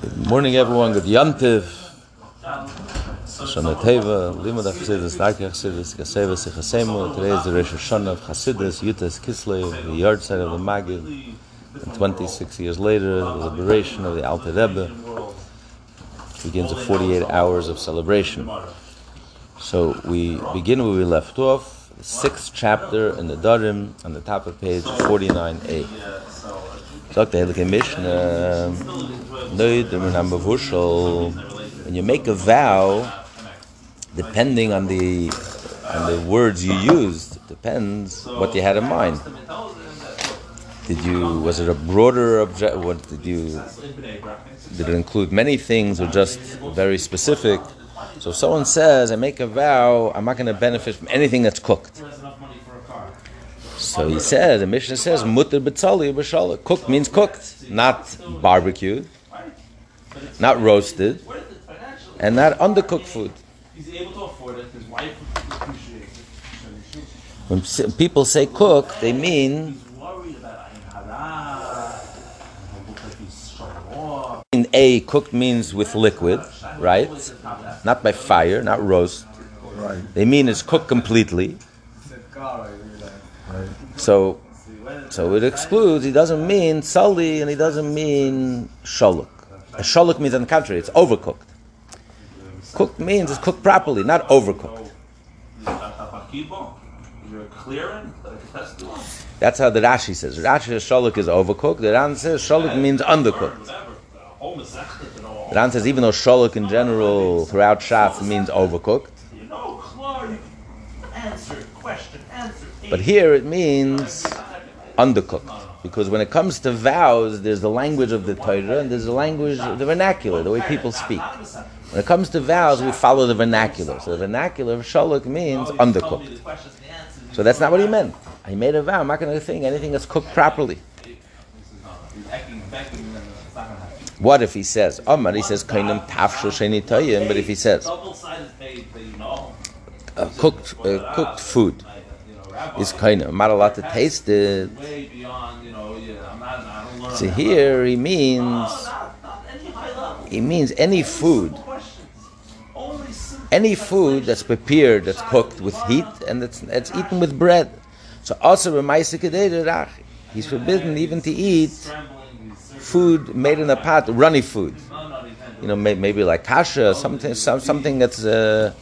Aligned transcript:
Good 0.00 0.28
morning, 0.28 0.56
everyone. 0.56 0.94
Good 0.94 1.02
Yantiv. 1.02 1.60
Shana 2.42 3.74
Teva, 3.74 4.34
Limud 4.34 4.64
HaChassidus, 4.64 5.18
Darkei 5.18 5.50
HaChassidus, 5.50 5.94
Gaseva 5.94 6.32
Sichasemu. 6.38 7.14
Today 7.14 7.36
is 7.36 7.44
the 7.44 7.52
Rosh 7.52 7.74
Hashanah 7.74 8.12
of 8.12 8.20
Chassidus, 8.22 8.80
Yutas 8.82 9.20
Kislev, 9.20 9.70
the 9.82 9.90
yahrzeit 9.90 10.40
of 10.40 10.52
the 10.52 10.56
Magid. 10.56 11.34
And 11.82 11.94
26 11.94 12.60
years 12.60 12.78
later, 12.78 13.16
the 13.16 13.34
liberation 13.34 14.06
of 14.06 14.14
the 14.14 14.26
Alter 14.26 14.52
Rebbe 14.52 14.90
begins 16.44 16.72
a 16.72 16.76
48 16.76 17.24
hours 17.24 17.68
of 17.68 17.78
celebration. 17.78 18.50
So 19.58 20.00
we 20.06 20.40
begin 20.54 20.82
where 20.82 20.96
we 20.96 21.04
left 21.04 21.38
off, 21.38 21.92
sixth 22.00 22.52
chapter 22.54 23.18
in 23.18 23.28
Nedarim, 23.28 24.02
on 24.06 24.14
the 24.14 24.22
top 24.22 24.46
of 24.46 24.58
page 24.62 24.84
49a. 24.84 25.86
Sagt 27.12 27.32
der 27.32 27.44
Heilige 27.44 27.68
Mishnah, 27.68 28.72
when 31.84 31.94
you 31.94 32.02
make 32.02 32.26
a 32.26 32.34
vow, 32.34 33.24
depending 34.14 34.72
on 34.72 34.86
the 34.86 35.30
on 35.92 36.06
the 36.10 36.20
words 36.26 36.64
you 36.64 36.74
used, 36.74 37.44
depends 37.48 38.26
what 38.26 38.54
you 38.54 38.62
had 38.62 38.76
in 38.76 38.84
mind. 38.84 39.20
Did 40.86 41.04
you 41.04 41.40
was 41.40 41.58
it 41.60 41.68
a 41.68 41.74
broader 41.74 42.40
object? 42.40 42.76
What 42.76 43.06
did 43.08 43.24
you 43.24 43.60
did 44.76 44.88
it 44.88 44.94
include 44.94 45.32
many 45.32 45.56
things 45.56 46.00
or 46.00 46.06
just 46.06 46.38
very 46.74 46.98
specific? 46.98 47.60
So 48.18 48.30
if 48.30 48.36
someone 48.36 48.64
says, 48.64 49.10
"I 49.10 49.16
make 49.16 49.40
a 49.40 49.46
vow, 49.46 50.12
I'm 50.14 50.24
not 50.24 50.36
going 50.36 50.46
to 50.46 50.54
benefit 50.54 50.94
from 50.94 51.08
anything 51.10 51.42
that's 51.42 51.58
cooked." 51.58 52.02
So 53.76 54.08
he 54.08 54.20
says, 54.20 54.60
the 54.60 54.66
Mishnah 54.66 54.96
says, 54.96 55.24
"Mutter 55.24 55.58
b'shala." 55.58 56.62
Cooked 56.62 56.88
means 56.88 57.08
cooked, 57.08 57.70
not 57.70 58.16
barbecued, 58.42 59.08
not 60.38 60.60
roasted, 60.60 61.22
and 62.18 62.36
not 62.36 62.58
undercooked 62.58 63.06
food. 63.06 63.32
When 67.48 67.62
people 67.92 68.24
say 68.24 68.46
cook, 68.46 68.94
they 69.00 69.12
mean 69.12 69.80
in 74.52 74.66
a 74.72 75.00
cooked 75.00 75.32
means 75.32 75.74
with 75.74 75.94
liquid, 75.94 76.40
right? 76.78 77.10
Not 77.84 78.02
by 78.02 78.12
fire, 78.12 78.62
not 78.62 78.82
roast. 78.82 79.26
They 80.14 80.24
mean 80.24 80.48
it's 80.48 80.62
cooked 80.62 80.88
completely. 80.88 81.56
So, 83.96 84.40
so 85.10 85.34
it 85.34 85.44
excludes. 85.44 86.04
He 86.04 86.12
doesn't 86.12 86.46
mean 86.46 86.82
sully, 86.82 87.40
and 87.40 87.50
he 87.50 87.56
doesn't 87.56 87.92
mean 87.94 88.68
shaluk. 88.84 89.28
A 89.80 89.82
shaluk 89.82 90.18
means, 90.18 90.34
on 90.34 90.42
the 90.42 90.46
contrary, 90.46 90.78
it's 90.78 90.90
overcooked. 90.90 91.48
Cooked 92.74 93.00
means 93.00 93.30
it's 93.30 93.40
cooked 93.40 93.62
properly, 93.62 94.04
not 94.04 94.28
overcooked. 94.28 94.90
That's 99.38 99.58
how 99.58 99.70
the 99.70 99.80
Rashi 99.80 100.14
says. 100.14 100.38
Rashi 100.38 100.64
says 100.64 100.84
shaluk 100.84 101.16
is 101.16 101.28
overcooked. 101.28 101.78
The 101.78 101.92
Ran 101.92 102.14
says 102.14 102.42
shaluk 102.42 102.78
means 102.78 103.00
undercooked. 103.00 103.64
The 103.64 105.54
Ran 105.54 105.70
says 105.70 105.86
even 105.86 106.02
though 106.02 106.10
shaluk 106.10 106.56
in 106.56 106.68
general 106.68 107.46
throughout 107.46 107.80
Shas 107.80 108.20
means 108.20 108.50
overcooked, 108.50 109.08
but 112.90 113.00
here 113.00 113.32
it 113.32 113.46
means 113.46 114.24
undercooked. 114.98 115.69
Because 115.82 116.10
when 116.10 116.20
it 116.20 116.30
comes 116.30 116.58
to 116.60 116.72
vows, 116.72 117.42
there's 117.42 117.62
the 117.62 117.70
language 117.70 118.12
of 118.12 118.26
the 118.26 118.34
Torah 118.34 118.80
and 118.80 118.90
there's 118.90 119.06
the 119.06 119.12
language, 119.12 119.58
the 119.58 119.86
vernacular, 119.86 120.42
the 120.42 120.50
way 120.50 120.60
people 120.68 120.92
speak. 120.92 121.22
When 121.90 122.00
it 122.00 122.06
comes 122.06 122.28
to 122.30 122.40
vows, 122.40 122.82
we 122.82 122.92
follow 122.92 123.26
the 123.26 123.34
vernacular. 123.34 123.98
So 124.00 124.12
the 124.12 124.18
vernacular 124.18 124.74
of 124.74 124.82
shaluk 124.82 125.24
means 125.24 125.70
undercooked. 125.70 126.40
So 127.32 127.42
that's 127.42 127.60
not 127.60 127.70
what 127.70 127.80
he 127.80 127.86
meant. 127.86 128.14
He 128.46 128.54
made 128.54 128.74
a 128.74 128.82
vow. 128.82 129.00
I'm 129.00 129.06
not 129.06 129.20
going 129.20 129.32
to 129.32 129.40
think 129.40 129.64
anything 129.64 129.92
that's 129.92 130.06
cooked 130.06 130.28
properly. 130.34 130.78
What 134.18 134.42
if 134.42 134.52
he 134.52 134.62
says, 134.62 135.00
Omar, 135.06 135.32
he 135.32 135.40
says, 135.40 135.64
Kainam 135.64 136.06
tafshel 136.06 136.50
sheni 136.50 136.82
toyim, 136.82 137.26
but 137.26 137.38
if 137.38 137.46
he 137.46 137.54
says, 137.54 137.86
uh, 137.86 140.30
cooked, 140.36 140.74
uh, 140.84 141.14
cooked 141.14 141.40
food 141.40 141.82
is 142.78 142.92
kind 142.92 143.22
of, 143.22 143.30
I'm 143.30 143.38
not 143.38 143.50
allowed 143.50 143.76
to 143.76 143.82
taste 143.82 144.28
it. 144.28 144.68
So 147.20 147.28
here 147.28 147.84
he 147.84 147.96
means, 147.96 148.88
he 150.30 150.40
means 150.40 150.72
any 150.78 151.02
food, 151.02 151.54
any 153.52 153.74
food 153.74 154.24
that's 154.24 154.42
prepared, 154.42 155.04
that's 155.04 155.20
cooked 155.20 155.60
with 155.60 155.76
heat, 155.82 156.06
and 156.26 156.40
that's, 156.40 156.60
that's 156.60 156.90
eaten 156.96 157.20
with 157.20 157.38
bread. 157.38 157.78
So 158.22 158.38
also 158.40 158.72
he's 160.32 160.46
forbidden 160.46 160.96
even 160.96 161.20
to 161.20 161.30
eat 161.30 161.92
food 162.78 163.36
made 163.36 163.58
in 163.58 163.68
a 163.68 163.76
pot, 163.76 164.08
runny 164.08 164.40
food. 164.40 164.74
You 165.60 165.68
know, 165.68 165.76
may, 165.76 165.94
maybe 165.94 166.24
like 166.24 166.42
kasha, 166.44 166.94
something, 166.94 167.34
some, 167.34 167.60
something 167.60 167.98
that's 167.98 168.24
uh, 168.24 168.72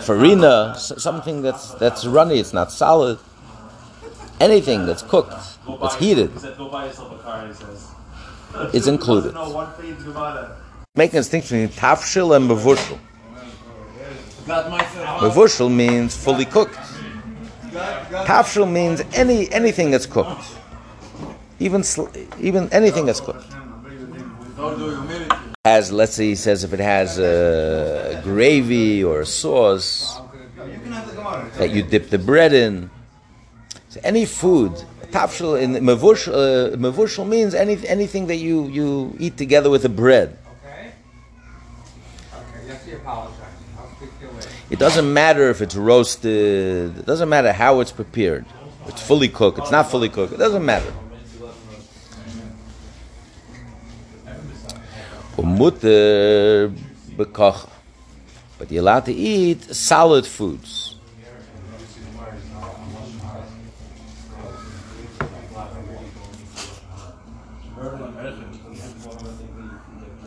farina, 0.00 0.74
something 0.78 1.42
that's 1.42 1.74
that's 1.74 2.06
runny. 2.06 2.38
It's 2.38 2.54
not 2.54 2.72
solid. 2.72 3.18
Anything 4.40 4.86
that's 4.86 5.02
cooked, 5.02 5.49
that's 5.80 5.96
heated, 5.96 6.30
It's 8.74 8.86
included. 8.86 9.34
Making 10.96 11.18
a 11.18 11.20
distinction 11.20 11.66
between 11.66 11.78
tafshil 11.78 12.34
and 12.36 12.50
mavushal. 12.50 12.98
Mavushal 14.46 15.72
means 15.72 16.16
fully 16.16 16.44
cooked. 16.44 16.74
Tafshil 18.26 18.70
means 18.70 19.02
any 19.12 19.50
anything 19.52 19.90
that's 19.92 20.06
cooked, 20.06 20.42
even 21.60 21.84
sl- 21.84 22.08
even 22.40 22.68
anything 22.72 23.06
that's 23.06 23.20
cooked. 23.20 23.46
Has 25.64 25.92
let's 25.92 26.14
say 26.14 26.26
he 26.26 26.34
says 26.34 26.64
if 26.64 26.72
it 26.72 26.80
has 26.80 27.18
a 27.18 28.20
gravy 28.24 29.04
or 29.04 29.20
a 29.20 29.26
sauce 29.26 30.18
that 31.58 31.70
you 31.70 31.82
dip 31.82 32.10
the 32.10 32.18
bread 32.18 32.52
in. 32.52 32.90
So 33.88 34.00
any 34.02 34.24
food, 34.24 34.72
tafshil 35.10 35.60
in 35.60 35.74
mavush, 35.74 36.28
uh, 36.28 36.76
mavushal 36.76 37.26
means 37.26 37.54
any 37.54 37.76
anything 37.86 38.26
that 38.26 38.36
you 38.36 38.66
you 38.68 39.14
eat 39.18 39.36
together 39.36 39.70
with 39.70 39.82
the 39.82 39.88
bread. 39.88 40.38
Okay? 40.64 40.92
Okay, 42.32 42.66
yes, 42.66 42.84
he 42.84 42.92
apologized. 42.92 43.40
I'll 43.78 43.88
speak 43.96 44.18
to 44.18 44.24
you 44.24 44.30
later. 44.32 44.48
It 44.70 44.78
doesn't 44.78 45.12
matter 45.12 45.50
if 45.50 45.60
it's 45.60 45.76
roasted. 45.76 46.98
It 46.98 47.06
doesn't 47.06 47.28
matter 47.28 47.52
how 47.52 47.80
it's 47.80 47.92
prepared. 47.92 48.46
It's 48.86 49.02
fully 49.02 49.28
cooked. 49.28 49.58
It's 49.58 49.70
not 49.70 49.90
fully 49.90 50.08
cooked. 50.08 50.32
It 50.32 50.38
doesn't 50.38 50.64
matter. 50.64 50.92
But 58.58 58.70
you're 58.70 58.82
allowed 58.82 59.06
to 59.06 59.12
eat 59.12 59.62
solid 59.74 60.26
foods. 60.26 60.89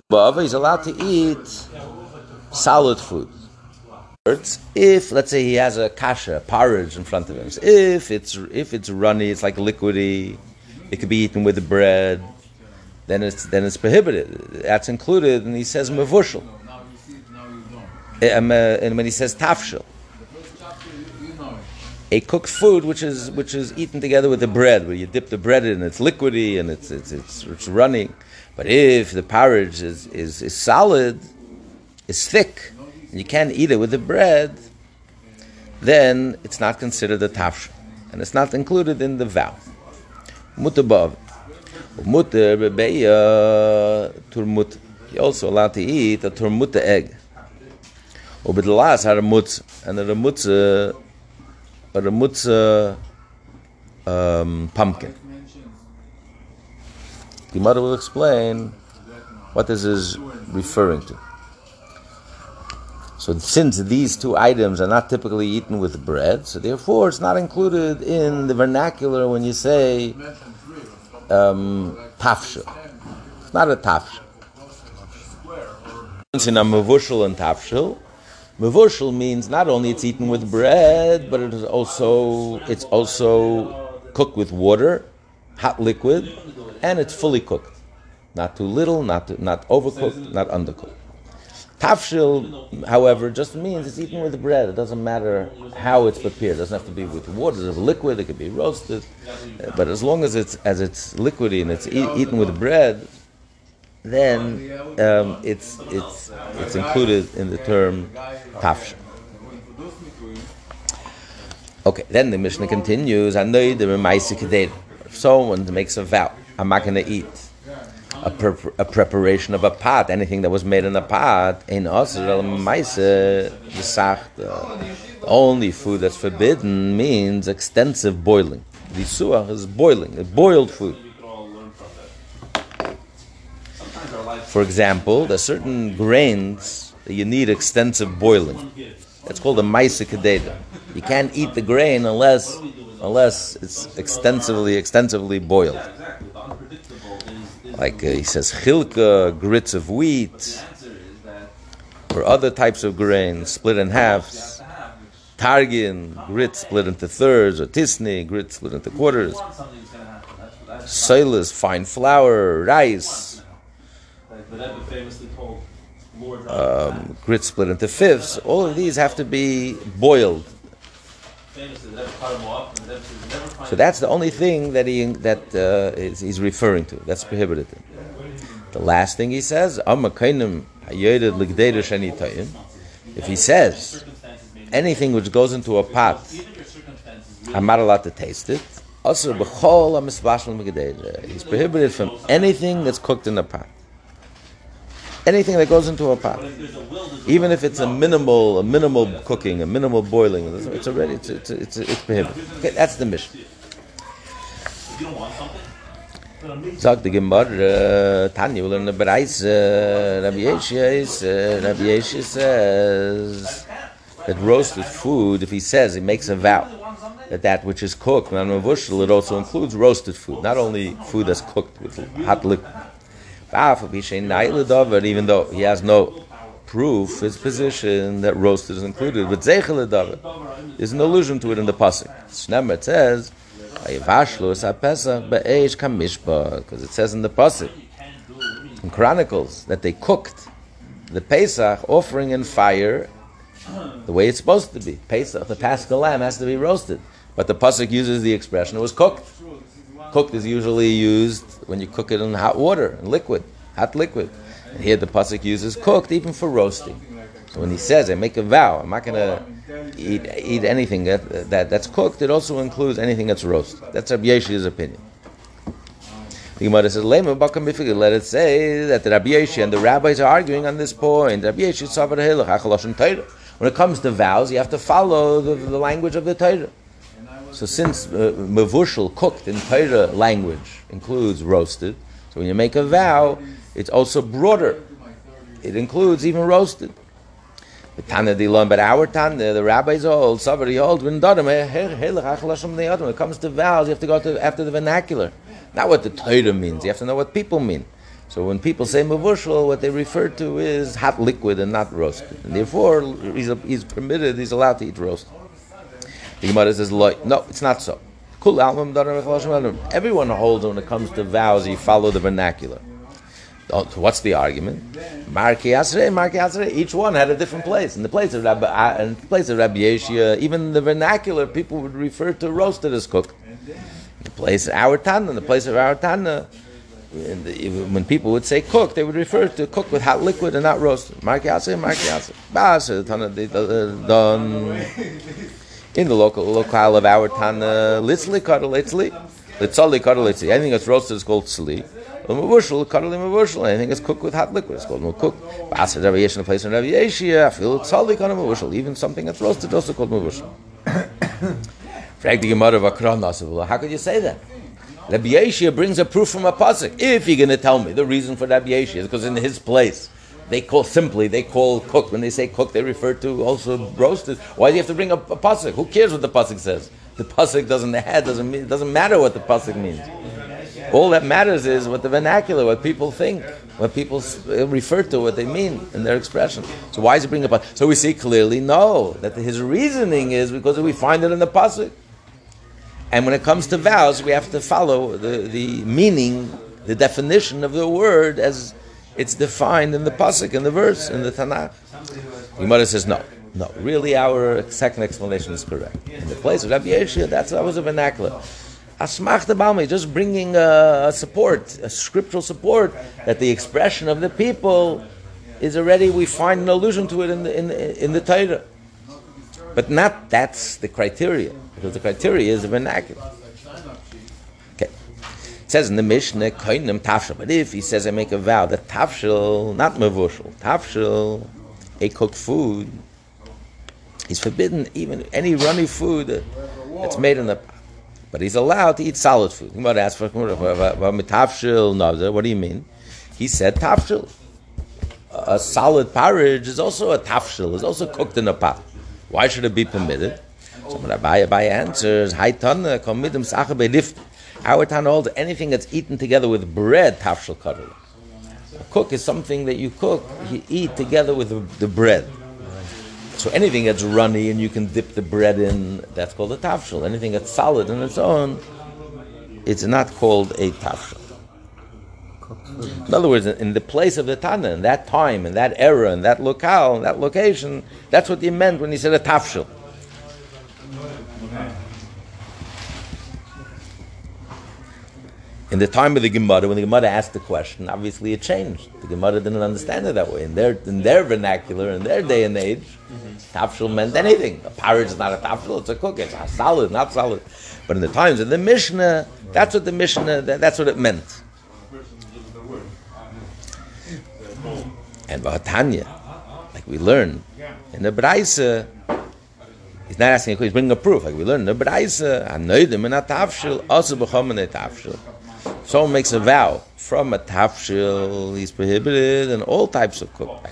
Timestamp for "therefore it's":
66.59-67.21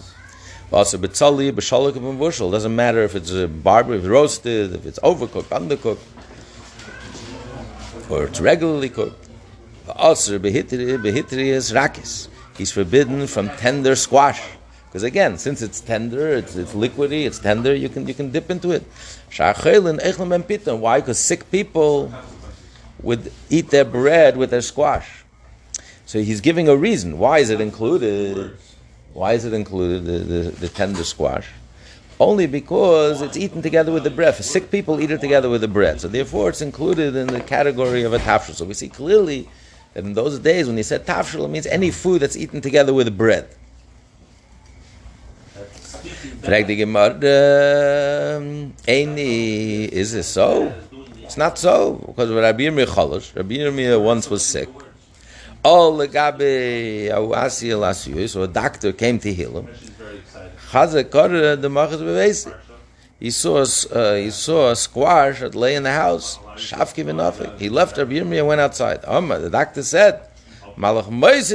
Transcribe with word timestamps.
Also, 0.71 0.97
betzali, 0.97 1.51
b'sholik, 1.51 1.97
and 1.97 2.17
bushel. 2.17 2.49
Doesn't 2.49 2.75
matter 2.75 3.03
if 3.03 3.13
it's 3.13 3.31
a 3.31 3.47
barber, 3.47 3.93
if 3.95 3.99
it's 3.99 4.07
roasted, 4.07 4.73
if 4.73 4.85
it's 4.85 4.99
overcooked, 4.99 5.49
undercooked, 5.49 5.99
or 8.09 8.23
it's 8.23 8.39
regularly 8.39 8.89
cooked. 8.89 9.27
Also, 9.89 10.39
behitri, 10.39 10.97
behitri 10.97 11.47
is 11.47 11.73
rakis. 11.73 12.29
He's 12.57 12.71
forbidden 12.71 13.27
from 13.27 13.49
tender 13.49 13.95
squash. 13.95 14.41
Because 14.85 15.03
again, 15.03 15.37
since 15.37 15.61
it's 15.61 15.81
tender, 15.81 16.29
it's, 16.29 16.55
it's 16.55 16.73
liquidy, 16.73 17.25
it's 17.25 17.39
tender, 17.39 17.73
you 17.73 17.89
can 17.89 18.07
you 18.07 18.13
can 18.13 18.31
dip 18.31 18.49
into 18.49 18.71
it. 18.71 18.83
Why? 19.37 20.99
Because 20.99 21.17
sick 21.19 21.49
people 21.49 22.13
would 23.03 23.31
eat 23.50 23.70
their 23.70 23.86
bread 23.86 24.38
with 24.38 24.51
their 24.51 24.62
squash. 24.62 25.24
So 26.05 26.20
he's 26.20 26.41
giving 26.41 26.67
a 26.67 26.75
reason. 26.75 27.17
Why 27.17 27.39
is 27.39 27.50
it 27.50 27.62
included? 27.62 28.58
Why 29.13 29.34
is 29.34 29.46
it 29.46 29.53
included, 29.53 30.05
the, 30.05 30.20
the, 30.20 30.51
the 30.51 30.70
tender 30.70 31.03
squash? 31.03 31.48
Only 32.20 32.48
because 32.48 33.22
it's 33.22 33.36
eaten 33.36 33.62
together 33.62 33.91
with 33.91 34.03
the 34.03 34.10
bread. 34.10 34.36
For 34.36 34.43
sick 34.43 34.70
people 34.70 35.01
eat 35.01 35.10
it 35.10 35.22
together 35.22 35.50
with 35.50 35.62
the 35.62 35.67
bread. 35.67 36.00
So 36.00 36.08
therefore 36.08 36.50
it's 36.50 36.62
included 36.62 37.15
in 37.15 37.27
the 37.27 37.41
category 37.41 38.03
of 38.03 38.13
a 38.13 38.20
tafshil. 38.20 38.53
So 38.53 38.65
we 38.65 38.74
see 38.75 38.89
clearly 38.89 39.50
that 39.93 40.03
in 40.03 40.13
those 40.13 40.38
days 40.39 40.67
when 40.67 40.77
he 40.77 40.84
said 40.84 41.05
tafshil, 41.05 41.46
it 41.46 41.48
means 41.48 41.65
any 41.65 41.89
food 41.91 42.22
that's 42.22 42.38
eaten 42.38 42.62
together 42.62 42.93
with 42.93 43.17
bread. 43.17 43.50
Um, 47.24 48.74
is 48.88 50.13
it 50.13 50.24
so? 50.24 50.74
It's 51.31 51.38
not 51.38 51.57
so, 51.57 51.93
because 51.93 52.29
Rabbi 52.29 52.63
Yirmiyah 52.63 52.88
Cholosh, 52.88 53.33
Rabbi 53.33 53.55
Yirmiyah 53.55 54.03
once 54.03 54.29
was 54.29 54.45
sick. 54.45 54.67
All 55.63 55.95
the 55.95 56.09
Elasiyu, 56.09 58.27
so 58.27 58.43
a 58.43 58.50
doctor 58.50 58.91
came 58.91 59.17
to 59.19 59.33
heal 59.33 59.61
him. 59.61 59.69
He 63.17 63.31
saw 63.31 63.59
a 63.59 63.61
uh, 63.61 64.15
he 64.15 64.29
saw 64.29 64.71
a 64.71 64.75
squash 64.75 65.39
that 65.39 65.55
lay 65.55 65.75
in 65.75 65.83
the 65.83 65.93
house. 65.93 66.38
Shafki 66.57 67.05
v'nafik. 67.05 67.57
He 67.57 67.69
left 67.69 67.97
Rabbi 67.97 68.11
Yirmiyah 68.11 68.39
and 68.39 68.47
went 68.47 68.59
outside. 68.59 69.05
Amma, 69.05 69.39
the 69.39 69.50
doctor 69.50 69.83
said, 69.83 70.27
Malach 70.75 71.09
Mois. 71.09 71.50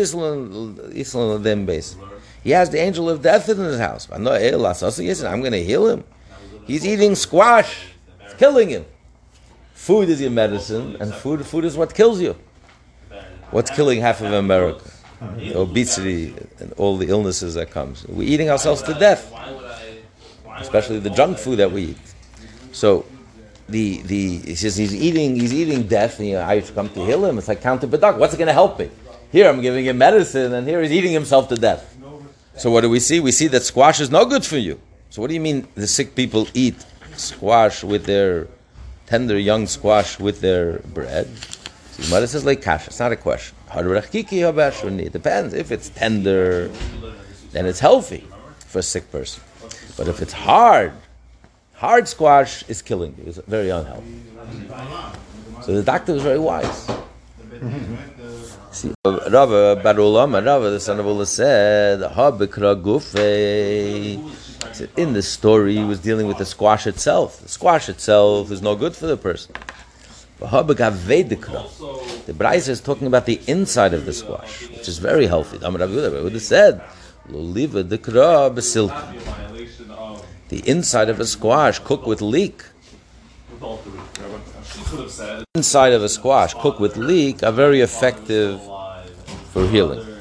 He 2.43 2.51
has 2.53 2.71
the 2.71 2.79
angel 2.79 3.11
of 3.11 3.21
death 3.21 3.51
in 3.51 3.59
his 3.59 3.79
house. 3.79 4.09
I'm 4.11 4.25
going 4.25 5.53
to 5.53 5.63
heal 5.63 5.87
him. 5.87 6.03
He's 6.67 6.87
eating 6.87 7.15
squash. 7.15 7.89
It's 8.25 8.33
killing 8.33 8.71
him. 8.71 8.87
Food 9.77 10.09
is 10.09 10.21
your 10.23 10.31
medicine, 10.31 10.97
and 11.01 11.15
food 11.15 11.45
food 11.47 11.65
is 11.65 11.77
what 11.77 11.95
kills 11.95 12.21
you. 12.21 12.35
What's 13.51 13.71
killing 13.71 14.01
half 14.01 14.23
of 14.23 14.33
America? 14.33 14.91
Obesity 15.55 16.35
and 16.59 16.73
all 16.73 16.97
the 16.97 17.09
illnesses 17.09 17.55
that 17.55 17.71
comes. 17.71 18.05
We're 18.09 18.27
eating 18.27 18.51
ourselves 18.51 18.83
to 18.83 18.95
death, 18.95 19.33
especially 20.57 20.99
the 20.99 21.11
junk 21.11 21.39
food 21.39 21.59
that 21.59 21.71
we 21.71 21.83
eat. 21.93 22.07
So, 22.73 23.05
the 23.69 24.01
the 24.03 24.39
he 24.39 24.55
says 24.55 24.77
he's 24.77 24.95
eating 24.95 25.37
he's 25.37 25.53
eating 25.53 25.87
death, 25.87 26.19
and 26.19 26.29
you 26.29 26.35
know, 26.37 26.43
I 26.43 26.63
should 26.63 26.75
come 26.75 26.89
to 26.89 27.05
heal 27.05 27.25
him. 27.25 27.39
It's 27.39 27.47
like 27.47 27.61
counterproductive. 27.61 28.19
What's 28.19 28.35
it 28.35 28.39
going 28.39 28.49
to 28.49 28.55
help 28.55 28.79
me? 28.79 28.91
Here 29.31 29.47
I'm 29.49 29.61
giving 29.61 29.85
him 29.85 29.99
medicine, 29.99 30.55
and 30.55 30.67
here 30.67 30.81
he's 30.83 30.93
eating 30.93 31.13
himself 31.13 31.49
to 31.51 31.55
death. 31.55 31.97
So 32.57 32.71
what 32.71 32.81
do 32.81 32.89
we 32.91 32.99
see? 32.99 33.21
We 33.21 33.31
see 33.31 33.47
that 33.49 33.63
squash 33.63 34.01
is 34.01 34.11
not 34.11 34.25
good 34.25 34.45
for 34.45 34.57
you. 34.57 34.81
So 35.11 35.21
what 35.21 35.29
do 35.29 35.35
you 35.35 35.41
mean 35.41 35.69
the 35.75 35.87
sick 35.87 36.15
people 36.17 36.49
eat 36.55 36.77
squash 37.17 37.85
with 37.85 38.07
their 38.07 38.49
tender 39.07 39.39
young 39.39 39.67
squash 39.67 40.19
with 40.19 40.41
their 40.41 40.81
bread? 40.95 41.29
So 41.93 42.11
mother 42.15 42.27
says 42.27 42.45
like 42.45 42.63
kasha. 42.63 42.89
It's 42.89 42.99
not 42.99 43.13
a 43.13 43.17
question. 43.17 43.57
It 45.01 45.13
depends. 45.13 45.55
If 45.55 45.71
it's 45.73 45.89
tender, 45.91 46.71
then 47.53 47.67
it's 47.67 47.81
healthy 47.81 48.27
for 48.67 48.81
a 48.81 48.83
sick 48.83 49.11
person. 49.11 49.43
But 49.97 50.09
if 50.09 50.21
it's 50.21 50.33
hard, 50.33 50.93
hard 51.75 52.07
squash 52.09 52.65
is 52.69 52.83
killing 52.83 53.15
you. 53.19 53.25
It's 53.27 53.39
very 53.39 53.71
unhealthy. 53.71 54.21
So 55.63 55.73
the 55.75 55.83
doctor 55.83 56.13
was 56.13 56.23
very 56.23 56.39
wise. 56.39 56.87
See, 58.73 58.93
Rava 59.07 59.81
Barulama, 59.83 60.45
Rava, 60.45 60.69
the 60.71 60.81
son 60.81 61.01
of 61.01 61.07
Allah 61.07 61.25
said, 61.25 62.03
In 64.97 65.13
the 65.13 65.23
story, 65.23 65.77
he 65.77 65.85
was 65.85 66.01
dealing 66.01 66.27
with 66.27 66.39
the 66.39 66.47
squash 66.47 66.87
itself. 66.87 67.41
The 67.41 67.49
squash 67.49 67.89
itself 67.89 68.51
is 68.51 68.61
no 68.63 68.75
good 68.75 68.95
for 68.95 69.07
the 69.07 69.17
person. 69.17 69.55
The 70.39 70.47
Braisa 72.37 72.69
is 72.69 72.81
talking 72.81 73.07
about 73.07 73.25
the 73.27 73.41
inside 73.47 73.95
of 73.95 74.05
the 74.05 74.13
squash, 74.13 74.69
which 74.69 74.87
is 74.89 74.99
very 74.99 75.27
healthy. 75.27 75.59
Would 75.59 75.81
have 75.81 76.43
said. 76.43 76.83
The 80.49 80.63
inside 80.65 81.09
of 81.09 81.21
a 81.21 81.27
squash, 81.27 81.79
cook 81.79 82.07
with 82.07 82.21
leek. 82.21 82.65
Inside 85.55 85.93
of 85.93 86.03
a 86.03 86.09
squash, 86.09 86.55
cook 86.55 86.79
with 86.79 86.97
leek, 86.97 87.43
are 87.43 87.53
very 87.53 87.81
effective 87.81 88.61
for 89.53 89.67
healing. 89.69 90.16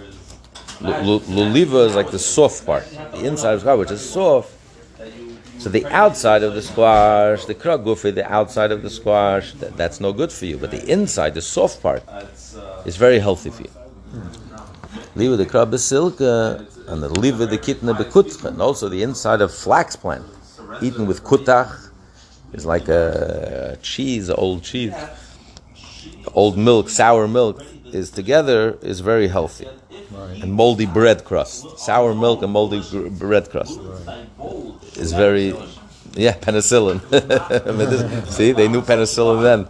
Loliva 0.86 1.88
is 1.88 1.96
like 1.96 2.12
the 2.12 2.20
soft 2.20 2.66
part. 2.66 2.86
The 3.12 3.26
inside 3.26 3.54
of 3.54 3.60
the 3.60 3.66
squash, 3.66 3.80
which 3.80 3.92
is 3.92 4.10
soft. 4.10 4.52
So 5.60 5.70
the 5.70 5.86
outside 5.88 6.44
of 6.44 6.54
the 6.54 6.62
squash, 6.62 7.46
the 7.46 7.56
kragufi, 7.56 8.14
the 8.14 8.32
outside 8.32 8.72
of 8.72 8.82
the 8.82 8.90
squash, 8.90 9.54
that, 9.54 9.76
that's 9.78 10.00
no 10.00 10.14
good 10.14 10.32
for 10.32 10.46
you. 10.46 10.58
But 10.58 10.72
the 10.72 10.86
inside, 10.92 11.34
the 11.34 11.42
soft 11.42 11.82
part, 11.82 12.04
is 12.86 12.98
very 12.98 13.20
healthy 13.20 13.50
for 13.50 13.64
you. 13.64 13.72
Liva 15.16 15.38
the 15.38 15.46
krab 15.46 15.74
silka 15.74 16.68
and 16.90 17.02
the 17.02 17.10
liva 17.10 17.50
the 17.50 17.58
kitna 17.58 17.96
bekutcha, 17.96 18.46
and 18.46 18.62
also 18.62 18.90
the 18.90 19.02
inside 19.02 19.42
of 19.42 19.54
flax 19.54 19.96
plant, 19.96 20.26
eaten 20.82 21.08
with 21.08 21.24
kutach, 21.24 21.90
is 22.54 22.66
like 22.66 22.88
a 22.90 23.78
cheese, 23.82 24.30
old 24.30 24.62
cheese, 24.62 24.94
old 26.34 26.58
milk, 26.58 26.90
sour 26.90 27.28
milk, 27.28 27.64
is 27.96 28.12
together 28.12 28.78
is 28.82 29.00
very 29.00 29.28
healthy. 29.28 29.68
Right. 30.12 30.44
And 30.44 30.54
moldy 30.54 30.86
bread 30.86 31.24
crust, 31.24 31.80
sour 31.80 32.14
milk 32.14 32.44
and 32.44 32.52
moldy 32.52 32.82
bread 33.12 33.50
crust, 33.50 33.80
right. 33.80 34.28
is 34.98 35.14
very, 35.14 35.56
yeah, 36.14 36.34
penicillin. 36.34 37.00
See, 38.38 38.52
they 38.52 38.68
knew 38.68 38.82
penicillin 38.82 39.42
then. 39.42 39.68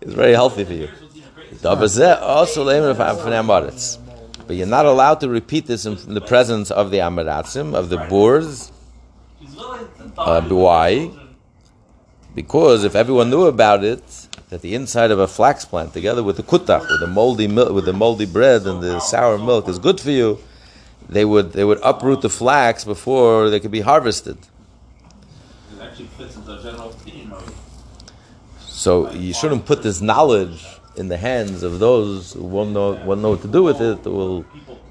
It's 0.00 0.12
very 0.12 0.32
healthy 0.32 0.64
for 0.64 0.72
you. 0.72 0.88
But 4.46 4.56
you're 4.56 4.66
not 4.66 4.86
allowed 4.86 5.20
to 5.20 5.28
repeat 5.28 5.66
this 5.66 5.86
in 5.86 6.14
the 6.14 6.20
presence 6.20 6.70
of 6.72 6.90
the 6.90 6.98
Amaratzim, 6.98 7.74
of 7.74 7.88
the 7.88 7.98
boors. 7.98 8.72
Uh, 10.18 10.42
why? 10.42 11.10
Because 12.34 12.82
if 12.84 12.94
everyone 12.96 13.30
knew 13.30 13.44
about 13.44 13.84
it, 13.84 14.02
that 14.52 14.60
the 14.60 14.74
inside 14.74 15.10
of 15.10 15.18
a 15.18 15.26
flax 15.26 15.64
plant, 15.64 15.94
together 15.94 16.22
with 16.22 16.36
the 16.36 16.42
kutach, 16.42 16.82
with 16.82 17.00
the 17.00 17.06
moldy 17.06 17.48
milk, 17.48 17.72
with 17.72 17.86
the 17.86 17.92
moldy 17.94 18.26
bread 18.26 18.66
and 18.66 18.82
the 18.82 19.00
sour 19.00 19.38
milk, 19.38 19.66
is 19.66 19.78
good 19.78 19.98
for 19.98 20.10
you, 20.10 20.38
they 21.08 21.24
would 21.24 21.54
they 21.54 21.64
would 21.64 21.80
uproot 21.82 22.20
the 22.20 22.28
flax 22.28 22.84
before 22.84 23.48
they 23.48 23.58
could 23.58 23.70
be 23.70 23.80
harvested. 23.80 24.36
So 28.68 29.10
you 29.12 29.32
shouldn't 29.32 29.64
put 29.64 29.82
this 29.82 30.02
knowledge 30.02 30.66
in 30.96 31.08
the 31.08 31.16
hands 31.16 31.62
of 31.62 31.78
those 31.78 32.34
who 32.34 32.44
won't 32.44 32.72
know, 32.72 32.92
won't 33.06 33.22
know 33.22 33.30
what 33.30 33.40
to 33.40 33.48
do 33.48 33.62
with 33.62 33.80
it, 33.80 34.04
who 34.04 34.10
will 34.10 34.44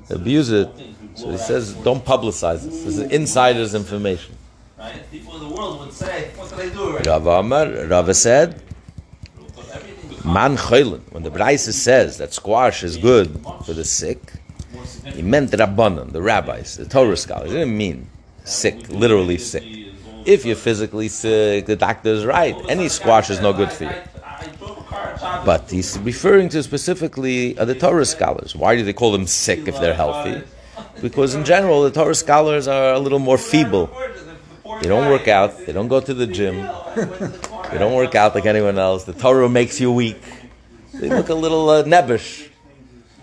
abuse 0.10 0.50
it. 0.50 0.70
So 1.14 1.30
he 1.30 1.38
says, 1.38 1.76
don't 1.76 2.04
publicize 2.04 2.64
this. 2.64 2.84
This 2.84 2.98
is 2.98 3.12
insider's 3.12 3.76
information. 3.76 4.36
Right? 4.80 5.12
People 5.12 5.36
in 5.36 5.50
the 5.50 5.56
world 5.56 5.82
would 5.82 5.94
say, 5.94 6.32
what 6.36 6.50
did 6.50 6.60
I 6.60 6.70
do? 6.74 6.96
Right? 6.96 7.06
Rav 7.06 7.28
Amar, 7.28 7.68
Rav 7.86 8.16
said, 8.16 8.60
Man 10.26 10.56
Choylin, 10.56 11.02
when 11.12 11.24
the 11.24 11.32
Braisa 11.32 11.74
says 11.74 12.18
that 12.18 12.34
squash 12.34 12.84
is 12.84 12.98
good 12.98 13.44
for 13.66 13.74
the 13.74 13.84
sick, 13.84 14.20
he 15.06 15.22
meant 15.22 15.52
the 15.52 15.58
Rabbanon, 15.58 16.12
the 16.12 16.22
rabbis, 16.22 16.78
the 16.78 16.86
Torah 16.86 17.18
scholars. 17.18 17.52
He 17.52 17.58
didn't 17.58 17.76
mean 17.76 18.08
sick, 18.44 18.90
literally 18.90 19.38
sick. 19.38 19.64
If 20.26 20.46
you're 20.46 20.56
physically 20.56 21.08
sick, 21.08 21.66
the 21.66 21.76
doctor 21.76 22.10
is 22.10 22.26
right. 22.26 22.56
Any 22.70 22.88
squash 22.88 23.30
is 23.32 23.42
no 23.42 23.52
good 23.52 23.72
for 23.72 23.86
you. 23.86 23.94
But 25.44 25.70
he's 25.72 25.98
referring 26.00 26.50
to 26.50 26.62
specifically 26.62 27.54
the 27.54 27.74
Torah 27.74 28.06
scholars. 28.06 28.56
Why 28.56 28.76
do 28.76 28.84
they 28.84 28.94
call 28.94 29.12
them 29.12 29.26
sick 29.26 29.68
if 29.68 29.80
they're 29.80 29.96
healthy? 29.96 30.44
Because 31.02 31.34
in 31.34 31.46
general, 31.46 31.82
the 31.82 31.92
Torah 31.92 32.16
scholars 32.16 32.68
are 32.68 32.94
a 32.94 33.00
little 33.00 33.20
more 33.20 33.38
feeble. 33.40 33.90
They 34.82 34.88
don't 34.88 35.10
work 35.10 35.28
out. 35.28 35.58
They 35.66 35.74
don't 35.74 35.88
go 35.88 36.00
to 36.00 36.14
the 36.14 36.28
gym. 36.28 36.70
They 37.72 37.78
don't 37.78 37.94
work 37.94 38.16
out 38.16 38.36
like 38.36 38.46
anyone 38.46 38.78
else. 38.78 39.06
The 39.06 39.14
Torah 39.14 39.48
makes 39.48 39.80
you 39.80 39.92
weak. 39.92 40.22
They 40.94 41.10
look 41.10 41.30
a 41.30 41.34
little 41.34 41.70
uh, 41.70 41.84
nebbish. 41.84 42.50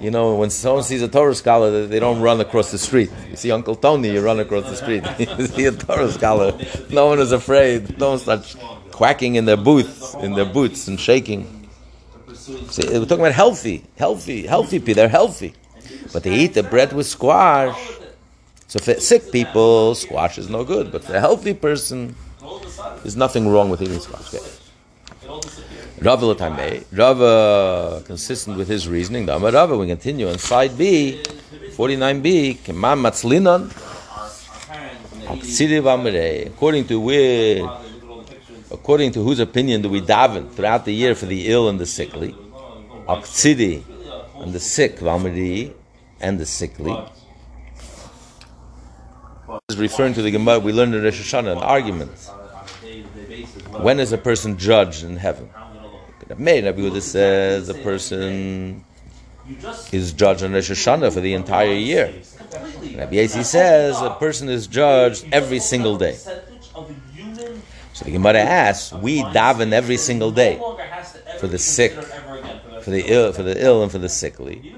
You 0.00 0.10
know, 0.10 0.36
when 0.36 0.48
someone 0.50 0.84
sees 0.84 1.02
a 1.02 1.08
Torah 1.08 1.34
scholar, 1.34 1.86
they 1.86 1.98
don't 1.98 2.20
run 2.20 2.40
across 2.40 2.70
the 2.70 2.78
street. 2.78 3.10
You 3.30 3.36
see 3.36 3.50
Uncle 3.50 3.74
Tony, 3.74 4.10
you 4.10 4.20
run 4.20 4.38
across 4.38 4.64
the 4.70 4.76
street. 4.76 5.04
you 5.38 5.46
see 5.48 5.66
a 5.66 5.72
Torah 5.72 6.10
scholar, 6.10 6.56
no 6.88 7.06
one 7.06 7.18
is 7.18 7.32
afraid. 7.32 7.98
No 7.98 8.10
one 8.10 8.18
starts 8.20 8.56
quacking 8.92 9.34
in 9.34 9.44
their 9.44 9.56
booths, 9.56 10.14
in 10.14 10.34
their 10.34 10.44
boots, 10.44 10.88
and 10.88 10.98
shaking. 10.98 11.68
See, 12.28 12.88
we're 12.88 13.04
talking 13.04 13.20
about 13.20 13.32
healthy, 13.32 13.84
healthy, 13.96 14.46
healthy 14.46 14.78
people. 14.78 14.94
They're 14.94 15.08
healthy, 15.08 15.52
but 16.12 16.22
they 16.22 16.34
eat 16.34 16.54
the 16.54 16.62
bread 16.62 16.92
with 16.92 17.06
squash. 17.06 17.76
So 18.68 18.78
for 18.78 18.94
sick 18.94 19.32
people, 19.32 19.94
squash 19.94 20.38
is 20.38 20.48
no 20.48 20.64
good. 20.64 20.92
But 20.92 21.04
for 21.04 21.14
a 21.14 21.20
healthy 21.20 21.54
person, 21.54 22.14
there's 23.02 23.16
nothing 23.16 23.48
wrong 23.48 23.70
with 23.70 23.82
eating 23.82 24.00
squash. 24.00 24.34
Okay. 24.34 24.44
Rava 26.00 26.84
Rava, 26.92 28.02
consistent 28.06 28.56
with 28.56 28.68
his 28.68 28.88
reasoning, 28.88 29.28
Amar 29.28 29.50
Rava, 29.50 29.76
we 29.76 29.86
continue 29.86 30.28
on 30.28 30.38
side 30.38 30.78
B, 30.78 31.20
49b, 31.76 32.58
Kemam 32.58 33.00
Matzlinan, 33.02 33.68
according 36.46 36.86
to 36.86 37.00
which, 37.00 37.62
according 38.70 39.12
to 39.12 39.22
whose 39.22 39.40
opinion 39.40 39.82
do 39.82 39.88
we 39.88 40.00
daven 40.00 40.50
throughout 40.52 40.84
the 40.84 40.92
year 40.92 41.14
for 41.14 41.26
the 41.26 41.48
ill 41.50 41.68
and 41.68 41.80
the 41.80 41.86
sickly? 41.86 42.34
Aktsidi, 43.08 43.82
and 44.40 44.52
the 44.52 44.60
sick, 44.60 44.98
Vamri, 44.98 45.72
and 46.20 46.38
the 46.38 46.46
sickly. 46.46 46.96
This 49.66 49.76
is 49.76 49.78
referring 49.78 50.14
to 50.14 50.22
the 50.22 50.30
Gemara 50.30 50.60
we 50.60 50.72
learned 50.72 50.94
in 50.94 51.02
Rosh 51.02 51.20
Hashanah, 51.20 51.52
an 51.52 51.58
argument. 51.58 52.12
When 53.80 54.00
is 54.00 54.12
a 54.12 54.18
person 54.18 54.58
judged 54.58 55.04
in 55.04 55.16
heaven? 55.16 55.50
Rabbi 56.28 56.42
Yehuda 56.42 57.00
says 57.00 57.68
a 57.68 57.74
person 57.74 58.84
is 59.92 60.12
judged 60.12 60.42
on 60.42 60.52
Rosh 60.52 60.70
Hashanah 60.70 61.12
for 61.12 61.20
the 61.20 61.32
entire 61.34 61.72
year. 61.72 62.12
Rabbi 62.96 63.16
Yossi 63.16 63.44
says 63.44 64.00
a 64.00 64.10
person 64.10 64.48
is 64.48 64.66
judged 64.66 65.26
every 65.32 65.58
single 65.58 65.96
day. 65.96 66.14
So 66.14 68.04
the 68.04 68.10
Gemara 68.10 68.40
asks, 68.40 68.92
we 68.92 69.22
daven 69.22 69.72
every 69.72 69.96
single 69.96 70.30
day 70.30 70.60
for 71.40 71.46
the 71.46 71.58
sick, 71.58 71.92
for 72.82 72.90
the 72.90 73.04
ill, 73.06 73.32
for 73.32 73.42
the 73.42 73.64
ill 73.64 73.82
and 73.82 73.90
for 73.90 73.98
the 73.98 74.08
sickly. 74.08 74.74